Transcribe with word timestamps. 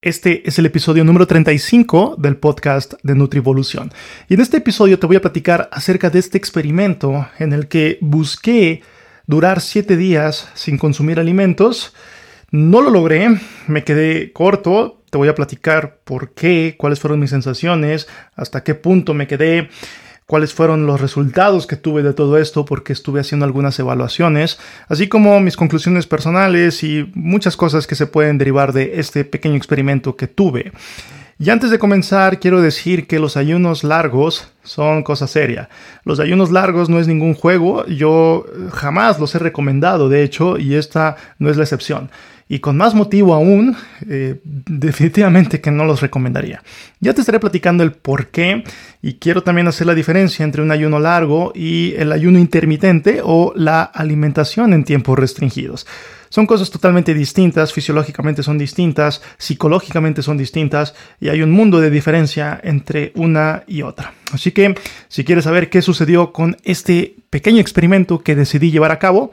Este 0.00 0.48
es 0.48 0.56
el 0.60 0.66
episodio 0.66 1.02
número 1.02 1.26
35 1.26 2.14
del 2.20 2.36
podcast 2.36 2.94
de 3.02 3.16
Nutrivolución. 3.16 3.90
Y 4.28 4.34
en 4.34 4.40
este 4.40 4.58
episodio 4.58 5.00
te 5.00 5.08
voy 5.08 5.16
a 5.16 5.20
platicar 5.20 5.68
acerca 5.72 6.08
de 6.08 6.20
este 6.20 6.38
experimento 6.38 7.26
en 7.40 7.52
el 7.52 7.66
que 7.66 7.98
busqué 8.00 8.82
durar 9.26 9.60
7 9.60 9.96
días 9.96 10.50
sin 10.54 10.78
consumir 10.78 11.18
alimentos. 11.18 11.96
No 12.52 12.80
lo 12.80 12.90
logré, 12.90 13.40
me 13.66 13.82
quedé 13.82 14.32
corto. 14.32 15.02
Te 15.10 15.18
voy 15.18 15.26
a 15.26 15.34
platicar 15.34 15.98
por 16.04 16.32
qué, 16.32 16.76
cuáles 16.78 17.00
fueron 17.00 17.18
mis 17.18 17.30
sensaciones, 17.30 18.06
hasta 18.36 18.62
qué 18.62 18.76
punto 18.76 19.14
me 19.14 19.26
quedé 19.26 19.68
cuáles 20.28 20.52
fueron 20.52 20.86
los 20.86 21.00
resultados 21.00 21.66
que 21.66 21.76
tuve 21.76 22.02
de 22.02 22.12
todo 22.12 22.36
esto 22.36 22.66
porque 22.66 22.92
estuve 22.92 23.20
haciendo 23.20 23.46
algunas 23.46 23.78
evaluaciones, 23.78 24.58
así 24.86 25.08
como 25.08 25.40
mis 25.40 25.56
conclusiones 25.56 26.06
personales 26.06 26.84
y 26.84 27.10
muchas 27.14 27.56
cosas 27.56 27.86
que 27.86 27.94
se 27.94 28.06
pueden 28.06 28.36
derivar 28.36 28.74
de 28.74 29.00
este 29.00 29.24
pequeño 29.24 29.56
experimento 29.56 30.16
que 30.16 30.26
tuve. 30.26 30.72
Y 31.38 31.48
antes 31.48 31.70
de 31.70 31.78
comenzar, 31.78 32.40
quiero 32.40 32.60
decir 32.60 33.06
que 33.06 33.18
los 33.18 33.38
ayunos 33.38 33.84
largos 33.84 34.52
son 34.64 35.02
cosa 35.02 35.26
seria. 35.26 35.70
Los 36.04 36.20
ayunos 36.20 36.50
largos 36.50 36.90
no 36.90 37.00
es 37.00 37.08
ningún 37.08 37.32
juego, 37.32 37.86
yo 37.86 38.44
jamás 38.70 39.18
los 39.18 39.34
he 39.34 39.38
recomendado, 39.38 40.10
de 40.10 40.24
hecho, 40.24 40.58
y 40.58 40.74
esta 40.74 41.16
no 41.38 41.48
es 41.48 41.56
la 41.56 41.62
excepción. 41.62 42.10
Y 42.48 42.60
con 42.60 42.78
más 42.78 42.94
motivo 42.94 43.34
aún, 43.34 43.76
eh, 44.08 44.40
definitivamente 44.44 45.60
que 45.60 45.70
no 45.70 45.84
los 45.84 46.00
recomendaría. 46.00 46.62
Ya 46.98 47.12
te 47.12 47.20
estaré 47.20 47.38
platicando 47.38 47.84
el 47.84 47.92
por 47.92 48.28
qué 48.28 48.64
y 49.02 49.14
quiero 49.14 49.42
también 49.42 49.68
hacer 49.68 49.86
la 49.86 49.94
diferencia 49.94 50.44
entre 50.44 50.62
un 50.62 50.70
ayuno 50.70 50.98
largo 50.98 51.52
y 51.54 51.94
el 51.96 52.10
ayuno 52.10 52.38
intermitente 52.38 53.20
o 53.22 53.52
la 53.54 53.82
alimentación 53.82 54.72
en 54.72 54.84
tiempos 54.84 55.18
restringidos. 55.18 55.86
Son 56.30 56.46
cosas 56.46 56.70
totalmente 56.70 57.14
distintas, 57.14 57.72
fisiológicamente 57.72 58.42
son 58.42 58.58
distintas, 58.58 59.22
psicológicamente 59.38 60.22
son 60.22 60.36
distintas 60.36 60.94
y 61.20 61.28
hay 61.28 61.42
un 61.42 61.50
mundo 61.50 61.80
de 61.80 61.90
diferencia 61.90 62.60
entre 62.62 63.12
una 63.14 63.64
y 63.66 63.82
otra. 63.82 64.14
Así 64.32 64.52
que 64.52 64.74
si 65.08 65.24
quieres 65.24 65.44
saber 65.44 65.70
qué 65.70 65.82
sucedió 65.82 66.32
con 66.32 66.56
este 66.64 67.16
pequeño 67.30 67.60
experimento 67.60 68.20
que 68.20 68.36
decidí 68.36 68.70
llevar 68.70 68.90
a 68.90 68.98
cabo, 68.98 69.30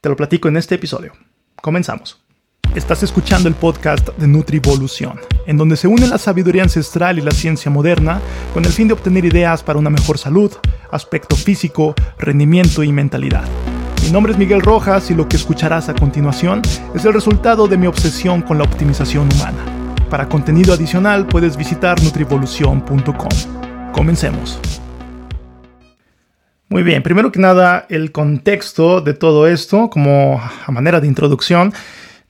te 0.00 0.08
lo 0.08 0.16
platico 0.16 0.48
en 0.48 0.56
este 0.56 0.74
episodio. 0.74 1.12
Comenzamos. 1.56 2.23
Estás 2.74 3.02
escuchando 3.02 3.48
el 3.48 3.54
podcast 3.54 4.08
de 4.16 4.26
Nutrivolución, 4.26 5.20
en 5.46 5.56
donde 5.56 5.76
se 5.76 5.86
une 5.86 6.06
la 6.08 6.18
sabiduría 6.18 6.62
ancestral 6.62 7.18
y 7.18 7.22
la 7.22 7.30
ciencia 7.30 7.70
moderna 7.70 8.20
con 8.52 8.64
el 8.64 8.72
fin 8.72 8.88
de 8.88 8.94
obtener 8.94 9.24
ideas 9.24 9.62
para 9.62 9.78
una 9.78 9.90
mejor 9.90 10.18
salud, 10.18 10.52
aspecto 10.90 11.36
físico, 11.36 11.94
rendimiento 12.18 12.82
y 12.82 12.92
mentalidad. 12.92 13.44
Mi 14.02 14.10
nombre 14.10 14.32
es 14.32 14.38
Miguel 14.38 14.60
Rojas 14.60 15.10
y 15.10 15.14
lo 15.14 15.28
que 15.28 15.36
escucharás 15.36 15.88
a 15.88 15.94
continuación 15.94 16.62
es 16.94 17.04
el 17.04 17.14
resultado 17.14 17.68
de 17.68 17.78
mi 17.78 17.86
obsesión 17.86 18.42
con 18.42 18.58
la 18.58 18.64
optimización 18.64 19.28
humana. 19.32 19.64
Para 20.10 20.28
contenido 20.28 20.74
adicional 20.74 21.26
puedes 21.26 21.56
visitar 21.56 22.02
nutrivolución.com. 22.02 23.92
Comencemos. 23.92 24.60
Muy 26.68 26.82
bien, 26.82 27.02
primero 27.02 27.30
que 27.30 27.38
nada 27.38 27.86
el 27.88 28.10
contexto 28.10 29.00
de 29.00 29.14
todo 29.14 29.46
esto, 29.46 29.88
como 29.90 30.40
a 30.66 30.72
manera 30.72 31.00
de 31.00 31.06
introducción, 31.06 31.72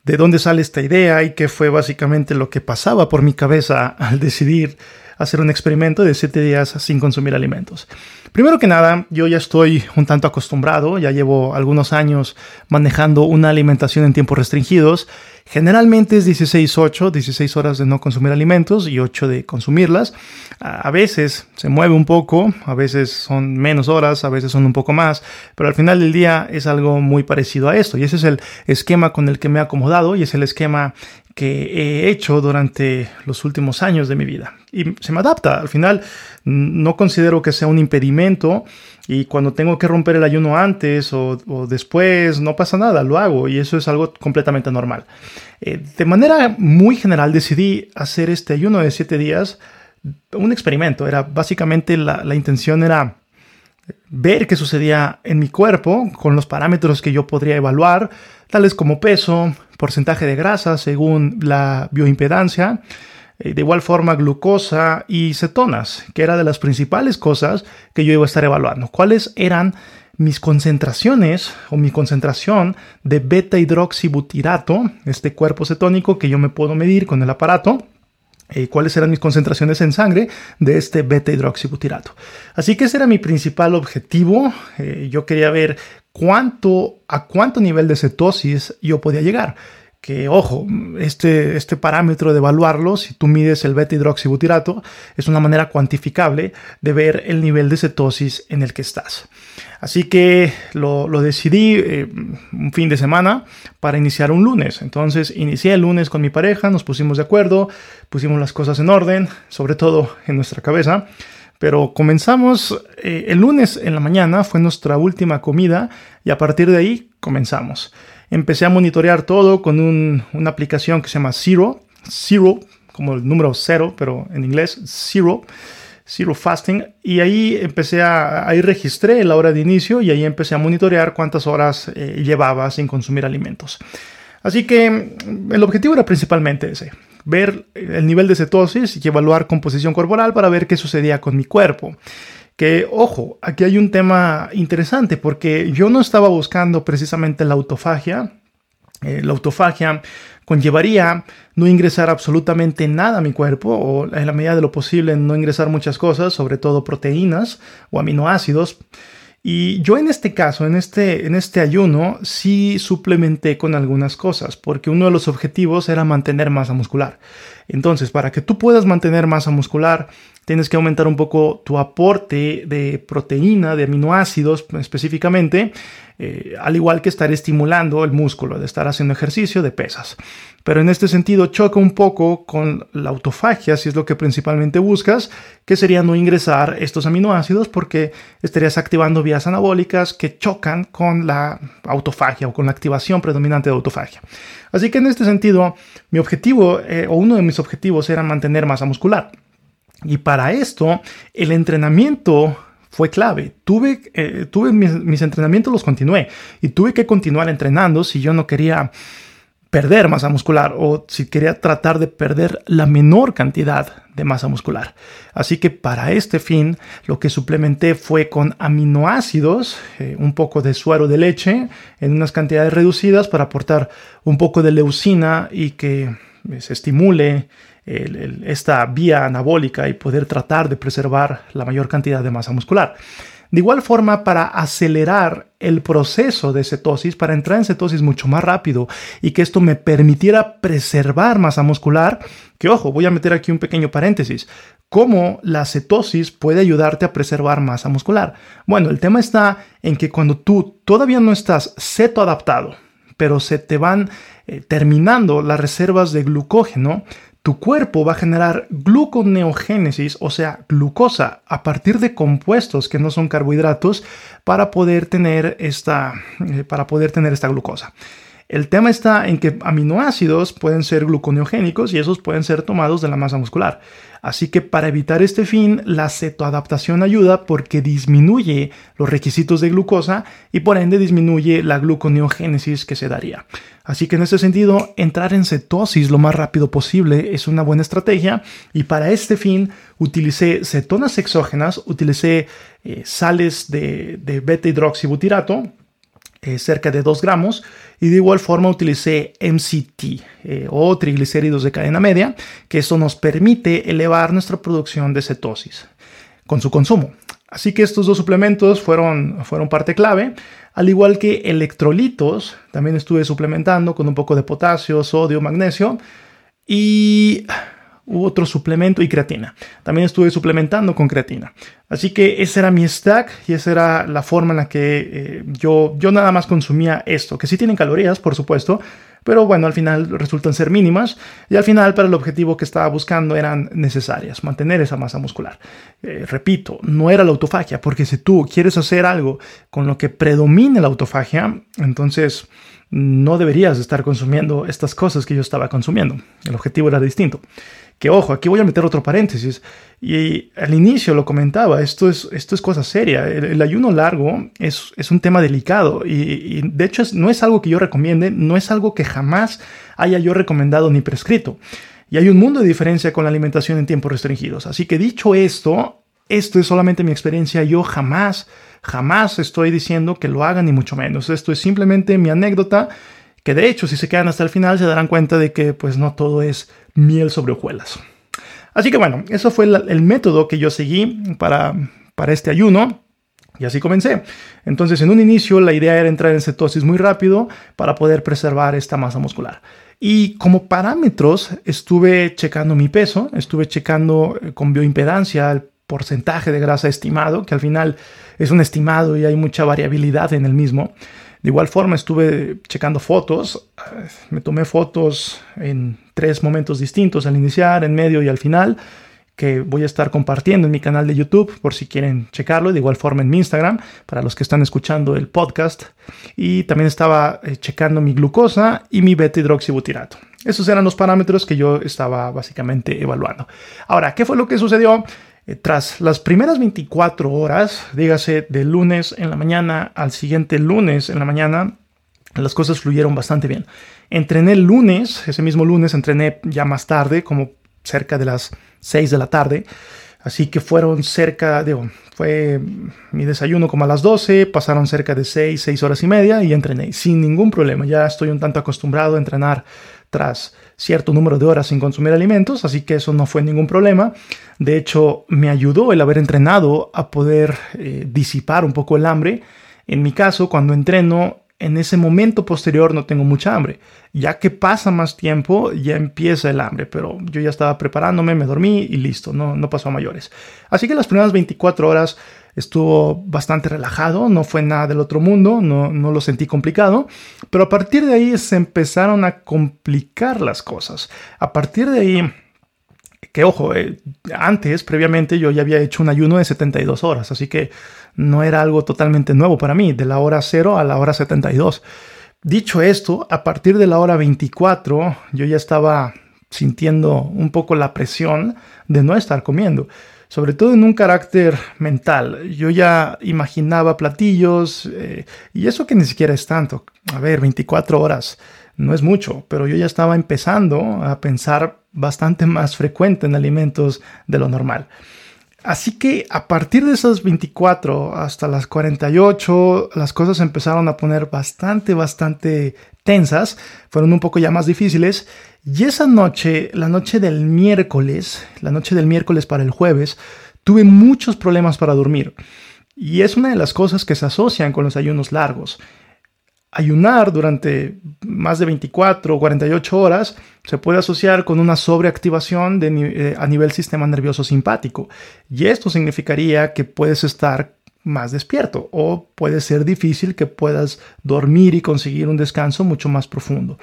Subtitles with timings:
[0.04, 3.88] de dónde sale esta idea y qué fue básicamente lo que pasaba por mi cabeza
[3.98, 4.76] al decidir
[5.16, 7.88] hacer un experimento de 7 días sin consumir alimentos.
[8.32, 12.36] Primero que nada, yo ya estoy un tanto acostumbrado, ya llevo algunos años
[12.68, 15.08] manejando una alimentación en tiempos restringidos.
[15.46, 20.14] Generalmente es 16-8, 16 horas de no consumir alimentos y 8 de consumirlas.
[20.58, 24.72] A veces se mueve un poco, a veces son menos horas, a veces son un
[24.72, 25.22] poco más,
[25.54, 28.40] pero al final del día es algo muy parecido a esto y ese es el
[28.66, 30.94] esquema con el que me he acomodado y es el esquema
[31.34, 34.54] que he hecho durante los últimos años de mi vida.
[34.72, 35.60] Y se me adapta.
[35.60, 36.02] Al final
[36.44, 38.64] no considero que sea un impedimento
[39.06, 41.36] y cuando tengo que romper el ayuno antes o,
[41.68, 45.04] después, no pasa nada, lo hago y eso es algo completamente normal.
[45.60, 49.58] Eh, de manera muy general decidí hacer este ayuno de siete días,
[50.32, 51.06] un experimento.
[51.06, 53.16] Era básicamente la, intención era
[54.08, 58.08] ver qué sucedía en mi cuerpo con los parámetros que yo podría evaluar,
[58.48, 62.80] tales como peso, porcentaje de grasa según la bioimpedancia,
[63.38, 68.22] de igual forma glucosa y cetonas, que era de las principales cosas que yo iba
[68.22, 68.88] a estar evaluando.
[68.88, 69.74] ¿Cuáles eran
[70.16, 76.74] mis concentraciones o mi concentración de beta hidroxibutirato, este cuerpo cetónico que yo me puedo
[76.74, 77.86] medir con el aparato?
[78.50, 80.28] Eh, cuáles eran mis concentraciones en sangre
[80.58, 82.14] de este beta hidroxibutirato.
[82.54, 84.52] Así que ese era mi principal objetivo.
[84.78, 85.78] Eh, yo quería ver
[86.12, 89.56] cuánto, a cuánto nivel de cetosis yo podía llegar.
[90.04, 90.66] Que, ojo,
[90.98, 94.82] este, este parámetro de evaluarlo, si tú mides el beta-hidroxibutirato,
[95.16, 99.30] es una manera cuantificable de ver el nivel de cetosis en el que estás.
[99.80, 102.06] Así que lo, decidí eh,
[102.52, 103.46] un fin de semana
[103.80, 104.82] para iniciar un lunes.
[104.82, 107.70] Entonces inicié el lunes con mi pareja, nos pusimos de acuerdo,
[108.10, 111.06] pusimos las cosas en orden, sobre todo en nuestra cabeza.
[111.58, 115.88] Pero comenzamos eh, el lunes en la mañana, fue nuestra última comida
[116.24, 117.94] y a partir de ahí comenzamos.
[118.30, 122.60] Empecé a monitorear todo con una aplicación que se llama Zero, Zero,
[122.92, 125.42] como el número cero, pero en inglés, Zero,
[126.06, 126.84] Zero Fasting.
[127.02, 131.12] Y ahí empecé a, ahí registré la hora de inicio y ahí empecé a monitorear
[131.12, 133.78] cuántas horas eh, llevaba sin consumir alimentos.
[134.42, 135.16] Así que
[135.50, 136.92] el objetivo era principalmente ese,
[137.24, 141.44] ver el nivel de cetosis y evaluar composición corporal para ver qué sucedía con mi
[141.44, 141.96] cuerpo.
[142.56, 148.40] Que, ojo, aquí hay un tema interesante porque yo no estaba buscando precisamente la autofagia.
[149.02, 150.02] Eh, la autofagia
[150.44, 155.16] conllevaría no ingresar absolutamente nada a mi cuerpo o en la medida de lo posible
[155.16, 157.60] no ingresar muchas cosas, sobre todo proteínas
[157.90, 158.78] o aminoácidos.
[159.46, 164.56] Y yo en este caso, en este, en este ayuno, sí suplementé con algunas cosas,
[164.56, 167.18] porque uno de los objetivos era mantener masa muscular.
[167.68, 170.08] Entonces, para que tú puedas mantener masa muscular,
[170.44, 175.72] tienes que aumentar un poco tu aporte de proteína, de aminoácidos específicamente,
[176.18, 180.16] eh, al igual que estar estimulando el músculo, de estar haciendo ejercicio de pesas.
[180.62, 184.78] Pero en este sentido choca un poco con la autofagia, si es lo que principalmente
[184.78, 185.30] buscas,
[185.64, 188.12] que sería no ingresar estos aminoácidos porque
[188.42, 193.74] estarías activando vías anabólicas que chocan con la autofagia o con la activación predominante de
[193.74, 194.22] autofagia.
[194.74, 195.76] Así que en este sentido,
[196.10, 199.30] mi objetivo eh, o uno de mis objetivos era mantener masa muscular.
[200.02, 201.00] Y para esto,
[201.32, 202.56] el entrenamiento
[202.90, 203.54] fue clave.
[203.62, 206.26] Tuve, eh, tuve mis, entrenamientos, los continué
[206.60, 208.90] y tuve que continuar entrenando si yo no quería
[209.74, 214.94] perder masa muscular o si quería tratar de perder la menor cantidad de masa muscular.
[215.32, 216.76] Así que para este fin
[217.06, 221.68] lo que suplementé fue con aminoácidos, eh, un poco de suero de leche
[221.98, 223.90] en unas cantidades reducidas para aportar
[224.22, 227.48] un poco de leucina y que eh, se estimule
[227.86, 232.94] esta vía anabólica y poder tratar de preservar la mayor cantidad de masa muscular.
[233.50, 238.44] De igual forma, para acelerar el proceso de cetosis, para entrar en cetosis mucho más
[238.44, 238.88] rápido
[239.22, 242.20] y que esto me permitiera preservar masa muscular,
[242.58, 244.48] que ojo, voy a meter aquí un pequeño paréntesis,
[244.88, 248.34] ¿cómo la cetosis puede ayudarte a preservar masa muscular?
[248.66, 252.76] Bueno, el tema está en que cuando tú todavía no estás cetoadaptado,
[253.16, 254.10] pero se te van
[254.46, 257.04] eh, terminando las reservas de glucógeno,
[257.44, 263.10] tu cuerpo va a generar gluconeogénesis, o sea, glucosa, a partir de compuestos que no
[263.10, 264.02] son carbohidratos
[264.44, 267.92] para poder tener esta, eh, para poder tener esta glucosa.
[268.54, 273.08] El tema está en que aminoácidos pueden ser gluconeogénicos y esos pueden ser tomados de
[273.08, 273.80] la masa muscular.
[274.22, 280.24] Así que para evitar este fin, la cetoadaptación ayuda porque disminuye los requisitos de glucosa
[280.52, 283.44] y por ende disminuye la gluconeogénesis que se daría.
[283.82, 287.82] Así que en ese sentido, entrar en cetosis lo más rápido posible es una buena
[287.82, 292.46] estrategia y para este fin utilicé cetonas exógenas, utilicé
[292.84, 295.72] eh, sales de, de beta hidroxibutirato,
[296.44, 297.62] eh, cerca de 2 gramos
[298.00, 302.36] y de igual forma utilicé MCT eh, o triglicéridos de cadena media,
[302.68, 305.88] que eso nos permite elevar nuestra producción de cetosis
[306.46, 307.12] con su consumo.
[307.48, 310.34] Así que estos dos suplementos fueron, fueron parte clave,
[310.74, 315.98] al igual que electrolitos, también estuve suplementando con un poco de potasio, sodio, magnesio
[316.66, 317.46] y
[318.06, 319.54] hubo otro suplemento y creatina.
[319.82, 321.52] También estuve suplementando con creatina.
[321.88, 325.44] Así que ese era mi stack y esa era la forma en la que eh,
[325.46, 328.80] yo, yo nada más consumía esto, que sí tienen calorías, por supuesto,
[329.24, 331.16] pero bueno, al final resultan ser mínimas
[331.48, 335.58] y al final para el objetivo que estaba buscando eran necesarias, mantener esa masa muscular.
[336.02, 339.38] Eh, repito, no era la autofagia, porque si tú quieres hacer algo
[339.70, 342.46] con lo que predomine la autofagia, entonces
[342.90, 346.16] no deberías estar consumiendo estas cosas que yo estaba consumiendo.
[346.44, 347.40] El objetivo era distinto.
[347.98, 349.62] Que ojo, aquí voy a meter otro paréntesis.
[350.00, 353.26] Y al inicio lo comentaba, esto es, esto es cosa seria.
[353.26, 357.70] El, ayuno largo es, es, un tema delicado y, de hecho no es algo que
[357.70, 359.60] yo recomiende, no es algo que jamás
[359.96, 361.58] haya yo recomendado ni prescrito.
[362.10, 364.66] Y hay un mundo de diferencia con la alimentación en tiempos restringidos.
[364.66, 367.62] Así que dicho esto, esto es solamente mi experiencia.
[367.64, 368.46] Yo jamás,
[368.82, 371.30] jamás estoy diciendo que lo hagan ni mucho menos.
[371.30, 372.90] Esto es simplemente mi anécdota
[373.42, 375.98] que de hecho si se quedan hasta el final se darán cuenta de que pues
[375.98, 377.98] no todo es miel sobre hojuelas.
[378.72, 381.74] Así que bueno, eso fue el, método que yo seguí para,
[382.14, 383.00] para este ayuno.
[383.56, 384.24] Y así comencé.
[384.64, 388.74] Entonces, en un inicio, la idea era entrar en cetosis muy rápido para poder preservar
[388.74, 389.62] esta masa muscular.
[390.00, 396.60] Y como parámetros, estuve checando mi peso, estuve checando eh, con bioimpedancia el porcentaje de
[396.60, 397.96] grasa estimado, que al final
[398.38, 400.94] es un estimado y hay mucha variabilidad en el mismo.
[401.44, 403.68] De igual forma estuve checando fotos,
[404.30, 408.78] me tomé fotos en tres momentos distintos, al iniciar, en medio y al final,
[409.36, 412.78] que voy a estar compartiendo en mi canal de YouTube por si quieren checarlo, de
[412.78, 415.82] igual forma en mi Instagram, para los que están escuchando el podcast.
[416.34, 420.16] Y también estaba eh, checando mi glucosa y mi beta hidroxibutirato.
[420.46, 423.46] Esos eran los parámetros que yo estaba básicamente evaluando.
[423.86, 425.04] Ahora, ¿qué fue lo que sucedió?
[425.46, 431.10] Eh, tras las primeras 24 horas, dígase de lunes en la mañana al siguiente lunes
[431.10, 431.76] en la mañana,
[432.34, 433.66] las cosas fluyeron bastante bien.
[434.10, 439.10] Entrené el lunes, ese mismo lunes entrené ya más tarde, como cerca de las 6
[439.10, 439.64] de la tarde.
[440.20, 441.76] Así que fueron cerca, de,
[442.14, 442.58] fue
[443.12, 446.54] mi desayuno como a las 12, pasaron cerca de 6, 6 horas y media y
[446.54, 447.84] entrené sin ningún problema.
[447.84, 449.64] Ya estoy un tanto acostumbrado a entrenar
[450.14, 454.12] tras cierto número de horas sin consumir alimentos, así que eso no fue ningún problema.
[454.60, 459.42] De hecho, me ayudó el haber entrenado a poder eh, disipar un poco el hambre.
[459.88, 463.80] En mi caso, cuando entreno, en ese momento posterior no tengo mucha hambre.
[464.12, 468.44] Ya que pasa más tiempo, ya empieza el hambre, pero yo ya estaba preparándome, me
[468.44, 470.30] dormí y listo, no, no pasó a mayores.
[470.70, 472.18] Así que las primeras 24 horas
[472.56, 477.08] estuvo bastante relajado, no fue nada del otro mundo, no, no lo sentí complicado,
[477.50, 481.10] pero a partir de ahí se empezaron a complicar las cosas.
[481.38, 482.32] A partir de ahí
[483.34, 484.00] que ojo, eh,
[484.32, 487.70] antes, previamente, yo ya había hecho un ayuno de 72 horas, así que
[488.14, 491.82] no era algo totalmente nuevo para mí, de la hora 0 a la hora 72.
[492.44, 496.14] Dicho esto, a partir de la hora 24, yo ya estaba
[496.48, 498.54] sintiendo un poco la presión
[498.86, 499.88] de no estar comiendo,
[500.34, 502.50] sobre todo en un carácter mental.
[502.50, 506.84] Yo ya imaginaba platillos, eh, y eso que ni siquiera es tanto.
[507.14, 508.36] A ver, 24 horas
[508.76, 514.02] no es mucho, pero yo ya estaba empezando a pensar bastante más frecuente en alimentos
[514.26, 514.88] de lo normal.
[515.62, 521.26] Así que a partir de esas 24 hasta las 48, las cosas empezaron a poner
[521.26, 523.56] bastante, bastante tensas,
[523.90, 525.28] fueron un poco ya más difíciles.
[525.64, 530.18] Y esa noche, la noche del miércoles, la noche del miércoles para el jueves,
[530.64, 532.34] tuve muchos problemas para dormir.
[532.96, 535.78] Y es una de las cosas que se asocian con los ayunos largos
[536.74, 542.88] ayunar durante más de 24 o 48 horas se puede asociar con una sobreactivación de,
[542.88, 545.08] eh, a nivel sistema nervioso simpático.
[545.48, 551.74] Y esto significaría que puedes estar más despierto o puede ser difícil que puedas dormir
[551.74, 553.78] y conseguir un descanso mucho más profundo.